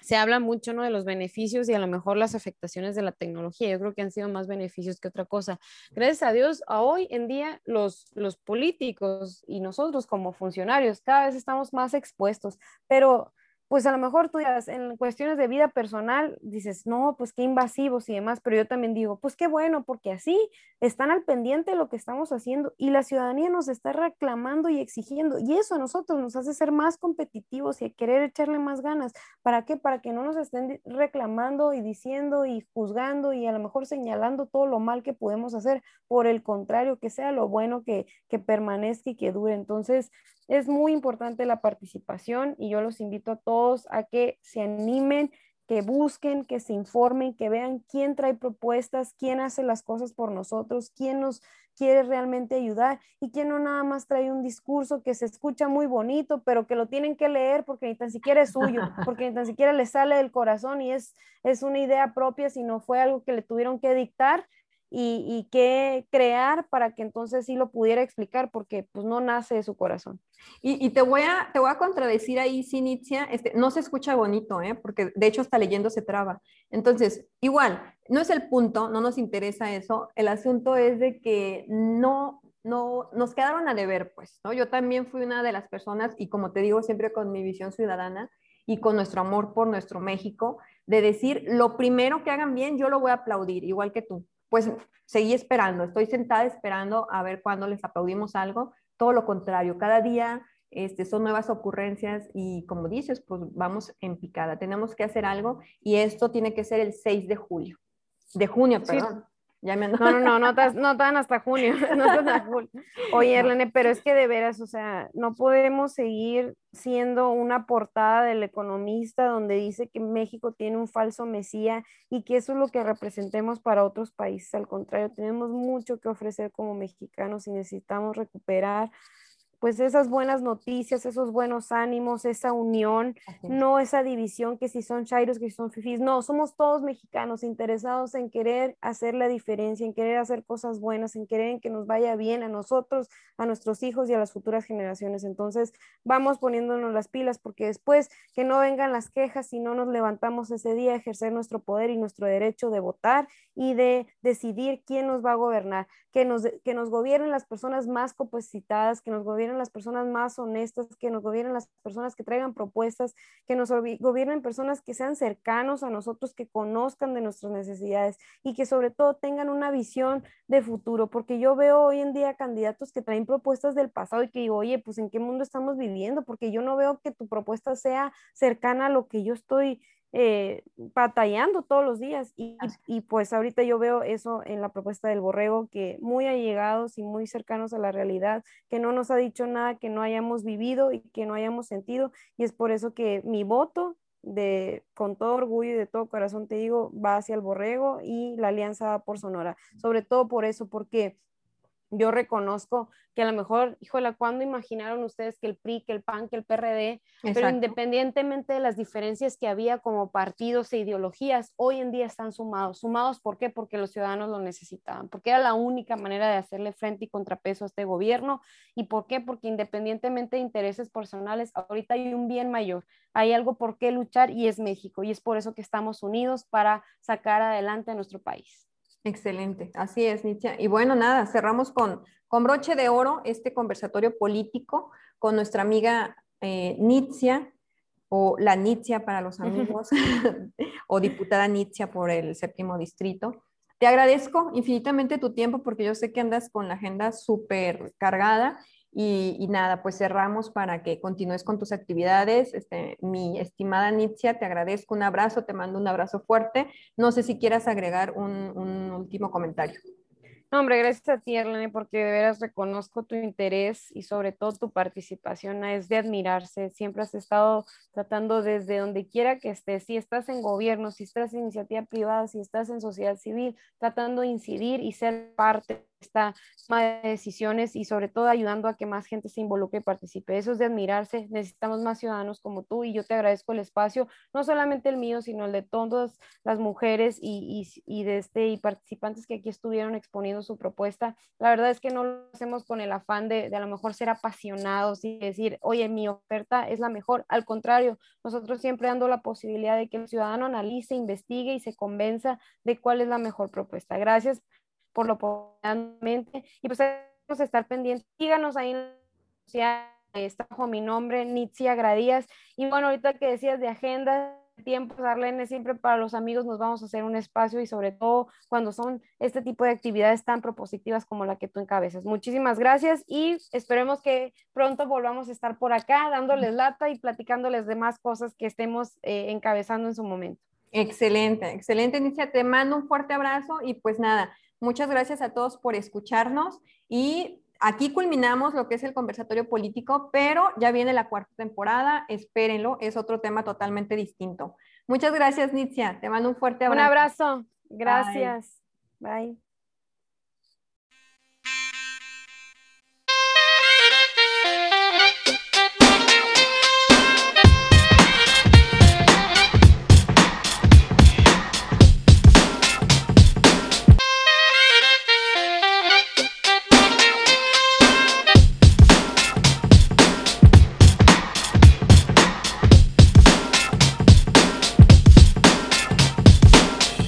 se 0.00 0.16
habla 0.16 0.40
mucho 0.40 0.72
¿no? 0.72 0.82
de 0.82 0.90
los 0.90 1.04
beneficios 1.04 1.68
y 1.68 1.74
a 1.74 1.78
lo 1.78 1.86
mejor 1.86 2.16
las 2.16 2.34
afectaciones 2.34 2.94
de 2.94 3.02
la 3.02 3.12
tecnología. 3.12 3.70
Yo 3.70 3.78
creo 3.78 3.94
que 3.94 4.02
han 4.02 4.12
sido 4.12 4.28
más 4.28 4.46
beneficios 4.46 5.00
que 5.00 5.08
otra 5.08 5.24
cosa. 5.24 5.58
Gracias 5.90 6.22
a 6.22 6.32
Dios, 6.32 6.62
a 6.66 6.82
hoy 6.82 7.08
en 7.10 7.28
día 7.28 7.60
los, 7.64 8.06
los 8.14 8.36
políticos 8.36 9.42
y 9.46 9.60
nosotros 9.60 10.06
como 10.06 10.32
funcionarios 10.32 11.00
cada 11.00 11.26
vez 11.26 11.34
estamos 11.34 11.72
más 11.72 11.94
expuestos, 11.94 12.58
pero 12.86 13.32
pues 13.68 13.84
a 13.86 13.92
lo 13.92 13.98
mejor 13.98 14.30
tú 14.30 14.38
en 14.38 14.96
cuestiones 14.96 15.38
de 15.38 15.48
vida 15.48 15.68
personal, 15.68 16.38
dices, 16.40 16.86
no, 16.86 17.16
pues 17.18 17.32
qué 17.32 17.42
invasivos 17.42 18.08
y 18.08 18.14
demás, 18.14 18.40
pero 18.40 18.56
yo 18.56 18.66
también 18.66 18.94
digo, 18.94 19.18
pues 19.18 19.34
qué 19.34 19.48
bueno, 19.48 19.84
porque 19.84 20.12
así 20.12 20.38
están 20.80 21.10
al 21.10 21.24
pendiente 21.24 21.72
de 21.72 21.76
lo 21.76 21.88
que 21.88 21.96
estamos 21.96 22.30
haciendo 22.30 22.74
y 22.76 22.90
la 22.90 23.02
ciudadanía 23.02 23.50
nos 23.50 23.68
está 23.68 23.92
reclamando 23.92 24.68
y 24.68 24.78
exigiendo, 24.78 25.38
y 25.40 25.56
eso 25.56 25.74
a 25.74 25.78
nosotros 25.78 26.20
nos 26.20 26.36
hace 26.36 26.54
ser 26.54 26.70
más 26.70 26.96
competitivos 26.96 27.82
y 27.82 27.90
querer 27.90 28.22
echarle 28.22 28.58
más 28.58 28.82
ganas. 28.82 29.12
¿Para 29.42 29.64
qué? 29.64 29.76
Para 29.76 30.00
que 30.00 30.12
no 30.12 30.22
nos 30.22 30.36
estén 30.36 30.80
reclamando 30.84 31.72
y 31.72 31.80
diciendo 31.80 32.46
y 32.46 32.66
juzgando 32.72 33.32
y 33.32 33.46
a 33.46 33.52
lo 33.52 33.58
mejor 33.58 33.86
señalando 33.86 34.46
todo 34.46 34.66
lo 34.66 34.78
mal 34.78 35.02
que 35.02 35.12
podemos 35.12 35.54
hacer, 35.54 35.82
por 36.06 36.26
el 36.26 36.42
contrario, 36.42 36.98
que 36.98 37.10
sea 37.10 37.32
lo 37.32 37.48
bueno 37.48 37.82
que, 37.84 38.06
que 38.28 38.38
permanezca 38.38 39.10
y 39.10 39.16
que 39.16 39.32
dure. 39.32 39.54
Entonces, 39.54 40.10
es 40.48 40.68
muy 40.68 40.92
importante 40.92 41.46
la 41.46 41.60
participación 41.60 42.54
y 42.58 42.70
yo 42.70 42.80
los 42.80 43.00
invito 43.00 43.32
a 43.32 43.36
todos 43.36 43.86
a 43.90 44.04
que 44.04 44.38
se 44.42 44.62
animen, 44.62 45.30
que 45.66 45.82
busquen, 45.82 46.44
que 46.44 46.60
se 46.60 46.72
informen, 46.72 47.34
que 47.34 47.48
vean 47.48 47.80
quién 47.88 48.14
trae 48.14 48.34
propuestas, 48.34 49.14
quién 49.18 49.40
hace 49.40 49.62
las 49.62 49.82
cosas 49.82 50.12
por 50.12 50.30
nosotros, 50.30 50.90
quién 50.90 51.20
nos 51.20 51.42
quiere 51.76 52.02
realmente 52.04 52.54
ayudar 52.54 53.00
y 53.20 53.30
quién 53.30 53.48
no 53.48 53.58
nada 53.58 53.82
más 53.84 54.06
trae 54.06 54.32
un 54.32 54.42
discurso 54.42 55.02
que 55.02 55.14
se 55.14 55.26
escucha 55.26 55.68
muy 55.68 55.86
bonito, 55.86 56.42
pero 56.42 56.66
que 56.66 56.76
lo 56.76 56.86
tienen 56.86 57.16
que 57.16 57.28
leer 57.28 57.64
porque 57.64 57.86
ni 57.86 57.94
tan 57.94 58.10
siquiera 58.10 58.42
es 58.42 58.52
suyo, 58.52 58.80
porque 59.04 59.28
ni 59.28 59.34
tan 59.34 59.46
siquiera 59.46 59.72
le 59.72 59.86
sale 59.86 60.16
del 60.16 60.30
corazón 60.30 60.80
y 60.80 60.92
es, 60.92 61.14
es 61.42 61.62
una 61.62 61.78
idea 61.78 62.14
propia, 62.14 62.48
sino 62.48 62.80
fue 62.80 63.00
algo 63.00 63.24
que 63.24 63.32
le 63.32 63.42
tuvieron 63.42 63.78
que 63.78 63.94
dictar 63.94 64.46
y, 64.90 65.24
y 65.28 65.48
qué 65.50 66.06
crear 66.10 66.68
para 66.68 66.94
que 66.94 67.02
entonces 67.02 67.46
sí 67.46 67.56
lo 67.56 67.70
pudiera 67.70 68.02
explicar, 68.02 68.50
porque 68.50 68.84
pues 68.92 69.04
no 69.04 69.20
nace 69.20 69.56
de 69.56 69.62
su 69.62 69.76
corazón. 69.76 70.20
Y, 70.62 70.84
y 70.84 70.90
te, 70.90 71.02
voy 71.02 71.22
a, 71.22 71.50
te 71.52 71.58
voy 71.58 71.70
a 71.70 71.78
contradecir 71.78 72.38
ahí, 72.38 72.62
Sinitzia, 72.62 73.24
este, 73.24 73.52
no 73.54 73.70
se 73.70 73.80
escucha 73.80 74.14
bonito, 74.14 74.62
¿eh? 74.62 74.74
porque 74.74 75.12
de 75.14 75.26
hecho 75.26 75.40
hasta 75.40 75.58
leyendo 75.58 75.90
se 75.90 76.02
traba. 76.02 76.40
Entonces, 76.70 77.26
igual, 77.40 77.94
no 78.08 78.20
es 78.20 78.30
el 78.30 78.48
punto, 78.48 78.88
no 78.88 79.00
nos 79.00 79.18
interesa 79.18 79.74
eso, 79.74 80.08
el 80.14 80.28
asunto 80.28 80.76
es 80.76 81.00
de 81.00 81.20
que 81.20 81.66
no, 81.68 82.40
no, 82.62 83.10
nos 83.12 83.34
quedaron 83.34 83.68
a 83.68 83.74
deber, 83.74 84.12
pues, 84.14 84.40
¿no? 84.44 84.52
Yo 84.52 84.68
también 84.68 85.06
fui 85.06 85.22
una 85.22 85.42
de 85.42 85.52
las 85.52 85.68
personas, 85.68 86.14
y 86.16 86.28
como 86.28 86.52
te 86.52 86.60
digo, 86.60 86.82
siempre 86.82 87.12
con 87.12 87.32
mi 87.32 87.42
visión 87.42 87.72
ciudadana 87.72 88.30
y 88.66 88.78
con 88.78 88.94
nuestro 88.96 89.22
amor 89.22 89.52
por 89.52 89.66
nuestro 89.66 90.00
México, 90.00 90.58
de 90.86 91.00
decir, 91.00 91.44
lo 91.46 91.76
primero 91.76 92.22
que 92.22 92.30
hagan 92.30 92.54
bien, 92.54 92.78
yo 92.78 92.88
lo 92.88 93.00
voy 93.00 93.10
a 93.10 93.14
aplaudir, 93.14 93.64
igual 93.64 93.92
que 93.92 94.02
tú 94.02 94.24
pues 94.48 94.70
seguí 95.04 95.32
esperando, 95.32 95.84
estoy 95.84 96.06
sentada 96.06 96.44
esperando 96.44 97.06
a 97.10 97.22
ver 97.22 97.42
cuándo 97.42 97.66
les 97.68 97.82
aplaudimos 97.84 98.34
algo, 98.34 98.72
todo 98.96 99.12
lo 99.12 99.24
contrario, 99.24 99.78
cada 99.78 100.00
día 100.00 100.42
este, 100.70 101.04
son 101.04 101.22
nuevas 101.22 101.48
ocurrencias 101.48 102.28
y 102.34 102.66
como 102.66 102.88
dices, 102.88 103.20
pues 103.20 103.42
vamos 103.54 103.94
en 104.00 104.18
picada, 104.18 104.58
tenemos 104.58 104.94
que 104.94 105.04
hacer 105.04 105.24
algo 105.24 105.60
y 105.80 105.96
esto 105.96 106.30
tiene 106.30 106.54
que 106.54 106.64
ser 106.64 106.80
el 106.80 106.92
6 106.92 107.28
de 107.28 107.36
julio, 107.36 107.78
de 108.34 108.46
junio, 108.46 108.82
perdón. 108.82 109.24
No, 109.62 109.74
no, 109.74 110.20
no, 110.20 110.38
no, 110.38 110.52
no 110.74 110.96
tan 110.96 111.16
hasta 111.16 111.40
junio. 111.40 111.74
Oye, 113.12 113.36
Erlene, 113.36 113.68
pero 113.68 113.90
es 113.90 114.00
que 114.02 114.14
de 114.14 114.26
veras, 114.26 114.60
o 114.60 114.66
sea, 114.66 115.10
no 115.14 115.34
podemos 115.34 115.92
seguir 115.92 116.54
siendo 116.72 117.30
una 117.30 117.66
portada 117.66 118.22
del 118.22 118.42
economista 118.42 119.26
donde 119.26 119.56
dice 119.56 119.88
que 119.88 119.98
México 119.98 120.52
tiene 120.52 120.76
un 120.76 120.88
falso 120.88 121.24
mesía 121.24 121.84
y 122.10 122.22
que 122.22 122.36
eso 122.36 122.52
es 122.52 122.58
lo 122.58 122.68
que 122.68 122.84
representemos 122.84 123.60
para 123.60 123.84
otros 123.84 124.12
países. 124.12 124.54
Al 124.54 124.68
contrario, 124.68 125.10
tenemos 125.10 125.50
mucho 125.50 125.98
que 125.98 126.08
ofrecer 126.08 126.52
como 126.52 126.74
mexicanos 126.74 127.46
y 127.46 127.52
necesitamos 127.52 128.16
recuperar 128.16 128.90
pues 129.58 129.80
esas 129.80 130.08
buenas 130.08 130.42
noticias, 130.42 131.06
esos 131.06 131.32
buenos 131.32 131.72
ánimos, 131.72 132.24
esa 132.24 132.52
unión, 132.52 133.16
no 133.42 133.78
esa 133.78 134.02
división 134.02 134.58
que 134.58 134.68
si 134.68 134.82
son 134.82 135.04
chairos, 135.04 135.38
que 135.38 135.50
si 135.50 135.56
son 135.56 135.70
fifis, 135.70 136.00
no, 136.00 136.22
somos 136.22 136.56
todos 136.56 136.82
mexicanos 136.82 137.42
interesados 137.42 138.14
en 138.14 138.30
querer 138.30 138.76
hacer 138.80 139.14
la 139.14 139.28
diferencia, 139.28 139.86
en 139.86 139.94
querer 139.94 140.18
hacer 140.18 140.44
cosas 140.44 140.80
buenas, 140.80 141.16
en 141.16 141.26
querer 141.26 141.60
que 141.60 141.70
nos 141.70 141.86
vaya 141.86 142.16
bien 142.16 142.42
a 142.42 142.48
nosotros, 142.48 143.08
a 143.36 143.46
nuestros 143.46 143.82
hijos 143.82 144.10
y 144.10 144.14
a 144.14 144.18
las 144.18 144.32
futuras 144.32 144.64
generaciones. 144.64 145.24
Entonces, 145.24 145.72
vamos 146.04 146.38
poniéndonos 146.38 146.92
las 146.92 147.08
pilas 147.08 147.38
porque 147.38 147.66
después 147.66 148.10
que 148.34 148.44
no 148.44 148.58
vengan 148.58 148.92
las 148.92 149.10
quejas 149.10 149.48
si 149.48 149.60
no 149.60 149.74
nos 149.74 149.88
levantamos 149.88 150.50
ese 150.50 150.74
día 150.74 150.92
a 150.92 150.96
ejercer 150.96 151.32
nuestro 151.32 151.60
poder 151.60 151.90
y 151.90 151.96
nuestro 151.96 152.26
derecho 152.26 152.70
de 152.70 152.80
votar 152.80 153.28
y 153.54 153.74
de 153.74 154.06
decidir 154.22 154.82
quién 154.86 155.06
nos 155.06 155.24
va 155.24 155.32
a 155.32 155.36
gobernar, 155.36 155.86
que 156.12 156.24
nos, 156.24 156.46
que 156.64 156.74
nos 156.74 156.90
gobiernen 156.90 157.30
las 157.30 157.46
personas 157.46 157.86
más 157.86 158.14
capacitadas, 158.14 159.00
que 159.00 159.10
nos 159.10 159.24
gobiernen 159.24 159.45
las 159.54 159.70
personas 159.70 160.06
más 160.06 160.38
honestas, 160.38 160.86
que 160.96 161.10
nos 161.10 161.22
gobiernen 161.22 161.54
las 161.54 161.68
personas 161.82 162.16
que 162.16 162.24
traigan 162.24 162.54
propuestas, 162.54 163.14
que 163.46 163.54
nos 163.54 163.70
gobiernen 164.00 164.42
personas 164.42 164.82
que 164.82 164.94
sean 164.94 165.14
cercanos 165.14 165.82
a 165.82 165.90
nosotros, 165.90 166.34
que 166.34 166.48
conozcan 166.48 167.14
de 167.14 167.20
nuestras 167.20 167.52
necesidades 167.52 168.18
y 168.42 168.54
que 168.54 168.66
sobre 168.66 168.90
todo 168.90 169.14
tengan 169.14 169.48
una 169.48 169.70
visión 169.70 170.24
de 170.48 170.62
futuro, 170.62 171.08
porque 171.08 171.38
yo 171.38 171.56
veo 171.56 171.80
hoy 171.80 172.00
en 172.00 172.12
día 172.12 172.34
candidatos 172.34 172.92
que 172.92 173.02
traen 173.02 173.26
propuestas 173.26 173.74
del 173.74 173.90
pasado 173.90 174.22
y 174.22 174.30
que 174.30 174.40
digo, 174.40 174.56
oye, 174.56 174.78
pues 174.78 174.98
en 174.98 175.10
qué 175.10 175.18
mundo 175.18 175.42
estamos 175.42 175.76
viviendo, 175.76 176.22
porque 176.22 176.50
yo 176.50 176.62
no 176.62 176.76
veo 176.76 177.00
que 177.00 177.12
tu 177.12 177.28
propuesta 177.28 177.76
sea 177.76 178.12
cercana 178.34 178.86
a 178.86 178.90
lo 178.90 179.06
que 179.08 179.22
yo 179.22 179.34
estoy 179.34 179.80
eh, 180.12 180.62
batallando 180.76 181.62
todos 181.62 181.84
los 181.84 181.98
días. 181.98 182.32
Y, 182.36 182.56
y, 182.86 183.02
pues 183.02 183.32
ahorita 183.32 183.62
yo 183.62 183.78
veo 183.78 184.02
eso 184.02 184.42
en 184.44 184.60
la 184.60 184.70
propuesta 184.70 185.08
del 185.08 185.20
borrego, 185.20 185.68
que 185.68 185.98
muy 186.00 186.26
allegados 186.26 186.98
y 186.98 187.02
muy 187.02 187.26
cercanos 187.26 187.72
a 187.72 187.78
la 187.78 187.92
realidad, 187.92 188.44
que 188.68 188.78
no 188.78 188.92
nos 188.92 189.10
ha 189.10 189.16
dicho 189.16 189.46
nada 189.46 189.76
que 189.76 189.90
no 189.90 190.02
hayamos 190.02 190.44
vivido 190.44 190.92
y 190.92 191.00
que 191.00 191.26
no 191.26 191.34
hayamos 191.34 191.66
sentido. 191.66 192.12
Y 192.36 192.44
es 192.44 192.52
por 192.52 192.70
eso 192.70 192.94
que 192.94 193.22
mi 193.24 193.44
voto 193.44 193.96
de 194.22 194.84
con 194.94 195.16
todo 195.16 195.34
orgullo 195.34 195.70
y 195.70 195.74
de 195.74 195.86
todo 195.86 196.08
corazón 196.08 196.48
te 196.48 196.56
digo, 196.56 196.92
va 197.00 197.16
hacia 197.16 197.34
el 197.34 197.40
borrego 197.40 198.00
y 198.02 198.34
la 198.36 198.48
alianza 198.48 198.98
por 199.00 199.18
Sonora. 199.18 199.56
Sobre 199.80 200.02
todo 200.02 200.28
por 200.28 200.44
eso, 200.44 200.68
porque 200.68 201.16
yo 201.90 202.10
reconozco 202.10 202.90
que 203.14 203.22
a 203.22 203.24
lo 203.24 203.32
mejor, 203.32 203.78
híjole, 203.80 204.14
¿cuándo 204.14 204.44
imaginaron 204.44 205.02
ustedes 205.02 205.38
que 205.38 205.46
el 205.46 205.56
PRI, 205.56 205.82
que 205.86 205.92
el 205.92 206.02
PAN, 206.02 206.28
que 206.28 206.36
el 206.36 206.44
PRD, 206.44 207.00
pero 207.22 207.48
independientemente 207.48 208.52
de 208.52 208.60
las 208.60 208.76
diferencias 208.76 209.38
que 209.38 209.48
había 209.48 209.78
como 209.78 210.10
partidos 210.10 210.70
e 210.74 210.78
ideologías, 210.78 211.54
hoy 211.56 211.80
en 211.80 211.92
día 211.92 212.04
están 212.04 212.32
sumados. 212.32 212.80
¿Sumados 212.80 213.20
por 213.20 213.38
qué? 213.38 213.48
Porque 213.48 213.78
los 213.78 213.92
ciudadanos 213.92 214.28
lo 214.28 214.38
necesitaban, 214.40 215.08
porque 215.08 215.30
era 215.30 215.38
la 215.38 215.54
única 215.54 215.96
manera 215.96 216.28
de 216.28 216.36
hacerle 216.36 216.72
frente 216.72 217.06
y 217.06 217.08
contrapeso 217.08 217.64
a 217.64 217.68
este 217.68 217.84
gobierno. 217.84 218.42
¿Y 218.74 218.84
por 218.84 219.06
qué? 219.06 219.20
Porque 219.20 219.48
independientemente 219.48 220.36
de 220.36 220.42
intereses 220.42 220.90
personales, 220.90 221.52
ahorita 221.54 221.94
hay 221.94 222.12
un 222.12 222.28
bien 222.28 222.50
mayor, 222.50 222.84
hay 223.14 223.32
algo 223.32 223.54
por 223.56 223.78
qué 223.78 223.92
luchar 223.92 224.30
y 224.30 224.46
es 224.46 224.58
México. 224.58 225.04
Y 225.04 225.10
es 225.10 225.22
por 225.22 225.38
eso 225.38 225.54
que 225.54 225.62
estamos 225.62 226.02
unidos 226.02 226.44
para 226.44 226.84
sacar 227.00 227.40
adelante 227.40 227.92
a 227.92 227.94
nuestro 227.94 228.20
país. 228.20 228.65
Excelente, 229.06 229.70
así 229.74 230.04
es, 230.04 230.24
Nitzia. 230.24 230.60
Y 230.60 230.66
bueno, 230.66 230.96
nada, 230.96 231.26
cerramos 231.26 231.70
con, 231.70 232.02
con 232.26 232.42
broche 232.42 232.74
de 232.74 232.88
oro 232.88 233.20
este 233.24 233.54
conversatorio 233.54 234.18
político 234.18 234.90
con 235.20 235.36
nuestra 235.36 235.62
amiga 235.62 236.16
eh, 236.40 236.76
Nitzia, 236.80 237.52
o 238.08 238.36
la 238.40 238.56
Nitzia 238.56 239.04
para 239.04 239.20
los 239.20 239.38
amigos, 239.38 239.90
o 240.88 240.98
diputada 240.98 241.46
Nitzia 241.46 241.88
por 241.88 242.10
el 242.10 242.34
séptimo 242.34 242.76
distrito. 242.78 243.44
Te 243.78 243.86
agradezco 243.86 244.50
infinitamente 244.54 245.18
tu 245.18 245.32
tiempo 245.34 245.62
porque 245.62 245.84
yo 245.84 245.94
sé 245.94 246.12
que 246.12 246.20
andas 246.20 246.50
con 246.50 246.66
la 246.66 246.74
agenda 246.74 247.12
súper 247.12 247.94
cargada 247.98 248.58
y, 248.98 249.46
nada, 249.48 249.82
pues 249.82 249.98
cerramos 249.98 250.50
para 250.50 250.82
que 250.82 251.00
continúes 251.00 251.44
con 251.44 251.58
tus 251.58 251.70
actividades. 251.70 252.54
Este, 252.54 252.96
mi 253.02 253.38
estimada 253.38 253.90
Nitzia, 253.90 254.38
te 254.38 254.46
agradezco 254.46 254.94
un 254.94 255.02
abrazo, 255.02 255.44
te 255.44 255.52
mando 255.52 255.78
un 255.78 255.86
abrazo 255.86 256.20
fuerte. 256.20 256.66
No 256.96 257.12
sé 257.12 257.22
si 257.22 257.38
quieras 257.38 257.68
agregar 257.68 258.12
un, 258.12 258.32
un 258.56 258.90
último 258.92 259.30
comentario. 259.30 259.78
No, 260.50 260.60
hombre, 260.60 260.78
gracias 260.78 261.08
a 261.10 261.18
ti, 261.18 261.36
Erlene, 261.36 261.68
porque 261.68 261.98
de 261.98 262.10
veras 262.10 262.40
reconozco 262.40 263.02
tu 263.02 263.16
interés 263.16 263.88
y 263.90 264.04
sobre 264.04 264.32
todo 264.32 264.52
tu 264.52 264.70
participación. 264.70 265.62
Es 265.64 265.90
de 265.90 265.98
admirarse. 265.98 266.70
Siempre 266.70 267.02
has 267.02 267.14
estado 267.14 267.66
tratando 267.92 268.40
desde 268.40 268.78
donde 268.78 269.08
quiera 269.08 269.38
que 269.38 269.50
estés, 269.50 269.84
si 269.84 269.98
estás 269.98 270.30
en 270.30 270.40
gobierno, 270.40 270.90
si 270.90 271.04
estás 271.04 271.34
en 271.34 271.40
iniciativa 271.40 271.82
privada, 271.82 272.28
si 272.28 272.40
estás 272.40 272.70
en 272.70 272.80
sociedad 272.80 273.16
civil, 273.16 273.56
tratando 273.78 274.22
de 274.22 274.28
incidir 274.28 274.80
y 274.80 274.92
ser 274.92 275.34
parte 275.34 275.84
esta 276.00 276.34
toma 276.66 276.82
de 276.82 277.08
decisiones 277.10 277.76
y 277.76 277.84
sobre 277.84 278.08
todo 278.08 278.28
ayudando 278.28 278.68
a 278.68 278.76
que 278.76 278.86
más 278.86 279.06
gente 279.06 279.28
se 279.28 279.40
involucre 279.40 279.80
y 279.80 279.82
participe. 279.82 280.36
Eso 280.36 280.52
es 280.52 280.58
de 280.58 280.66
admirarse. 280.66 281.26
Necesitamos 281.30 281.80
más 281.80 281.98
ciudadanos 281.98 282.40
como 282.40 282.64
tú 282.64 282.84
y 282.84 282.92
yo 282.92 283.04
te 283.04 283.14
agradezco 283.14 283.52
el 283.52 283.60
espacio, 283.60 284.08
no 284.32 284.44
solamente 284.44 284.88
el 284.88 284.96
mío, 284.96 285.22
sino 285.22 285.46
el 285.46 285.52
de 285.52 285.62
todas 285.62 286.18
las 286.44 286.58
mujeres 286.58 287.18
y, 287.20 287.66
y, 287.84 288.04
de 288.04 288.18
este, 288.18 288.48
y 288.48 288.56
participantes 288.58 289.26
que 289.26 289.34
aquí 289.34 289.48
estuvieron 289.48 289.94
exponiendo 289.94 290.42
su 290.42 290.56
propuesta. 290.56 291.16
La 291.38 291.50
verdad 291.50 291.70
es 291.70 291.80
que 291.80 291.90
no 291.90 292.04
lo 292.04 292.30
hacemos 292.32 292.64
con 292.64 292.80
el 292.80 292.92
afán 292.92 293.28
de, 293.28 293.50
de 293.50 293.56
a 293.56 293.60
lo 293.60 293.66
mejor 293.66 293.94
ser 293.94 294.08
apasionados 294.08 295.04
y 295.04 295.18
decir, 295.18 295.58
oye, 295.60 295.88
mi 295.88 296.08
oferta 296.08 296.68
es 296.68 296.80
la 296.80 296.88
mejor. 296.88 297.24
Al 297.28 297.44
contrario, 297.44 297.98
nosotros 298.24 298.60
siempre 298.60 298.88
dando 298.88 299.08
la 299.08 299.22
posibilidad 299.22 299.76
de 299.76 299.88
que 299.88 299.96
el 299.96 300.08
ciudadano 300.08 300.46
analice, 300.46 300.94
investigue 300.94 301.54
y 301.54 301.60
se 301.60 301.74
convenza 301.74 302.38
de 302.64 302.78
cuál 302.78 303.00
es 303.00 303.08
la 303.08 303.18
mejor 303.18 303.50
propuesta. 303.50 303.98
Gracias 303.98 304.42
por 304.96 305.06
lo 305.06 305.12
oportunamente. 305.12 306.42
Y 306.62 306.68
pues 306.68 306.78
vamos 306.78 307.40
a 307.40 307.44
estar 307.44 307.68
pendientes. 307.68 308.06
Síganos 308.16 308.56
ahí 308.56 308.70
en 308.70 308.94
la 309.52 309.92
está 310.14 310.46
bajo 310.48 310.66
mi 310.66 310.80
nombre, 310.80 311.26
Nitzia 311.26 311.74
Gradías. 311.74 312.26
Y 312.56 312.66
bueno, 312.70 312.86
ahorita 312.86 313.12
que 313.18 313.26
decías 313.26 313.60
de 313.60 313.68
agenda, 313.68 314.34
tiempo, 314.64 315.04
Arlene, 315.04 315.46
siempre 315.46 315.74
para 315.74 315.98
los 315.98 316.14
amigos 316.14 316.46
nos 316.46 316.58
vamos 316.58 316.80
a 316.80 316.86
hacer 316.86 317.04
un 317.04 317.14
espacio 317.14 317.60
y 317.60 317.66
sobre 317.66 317.92
todo 317.92 318.28
cuando 318.48 318.72
son 318.72 319.02
este 319.18 319.42
tipo 319.42 319.64
de 319.64 319.70
actividades 319.70 320.24
tan 320.24 320.40
propositivas 320.40 321.04
como 321.04 321.26
la 321.26 321.36
que 321.36 321.46
tú 321.46 321.60
encabezas. 321.60 322.06
Muchísimas 322.06 322.58
gracias 322.58 323.04
y 323.06 323.36
esperemos 323.52 324.00
que 324.00 324.32
pronto 324.54 324.88
volvamos 324.88 325.28
a 325.28 325.32
estar 325.32 325.58
por 325.58 325.74
acá 325.74 326.08
dándoles 326.10 326.54
lata 326.54 326.88
y 326.88 326.98
platicándoles 326.98 327.66
de 327.66 327.76
más 327.76 327.98
cosas 327.98 328.34
que 328.34 328.46
estemos 328.46 328.96
eh, 329.02 329.26
encabezando 329.28 329.88
en 329.88 329.94
su 329.94 330.04
momento. 330.04 330.40
Excelente, 330.72 331.50
excelente, 331.52 332.00
Nitzia. 332.00 332.32
Te 332.32 332.44
mando 332.44 332.76
un 332.76 332.88
fuerte 332.88 333.14
abrazo 333.14 333.60
y 333.62 333.74
pues 333.74 333.98
nada, 333.98 334.34
Muchas 334.60 334.88
gracias 334.88 335.20
a 335.22 335.30
todos 335.34 335.58
por 335.58 335.74
escucharnos 335.74 336.60
y 336.88 337.42
aquí 337.60 337.92
culminamos 337.92 338.54
lo 338.54 338.68
que 338.68 338.76
es 338.76 338.84
el 338.84 338.94
conversatorio 338.94 339.48
político, 339.48 340.10
pero 340.12 340.50
ya 340.58 340.72
viene 340.72 340.92
la 340.92 341.08
cuarta 341.08 341.32
temporada, 341.36 342.04
espérenlo, 342.08 342.78
es 342.80 342.96
otro 342.96 343.20
tema 343.20 343.44
totalmente 343.44 343.96
distinto. 343.96 344.56
Muchas 344.86 345.12
gracias, 345.12 345.52
Nitzia. 345.52 345.98
Te 346.00 346.08
mando 346.08 346.28
un 346.28 346.36
fuerte 346.36 346.64
abrazo. 346.64 346.82
Un 346.82 346.86
abrazo. 346.86 347.46
Gracias. 347.68 348.62
Bye. 348.98 349.36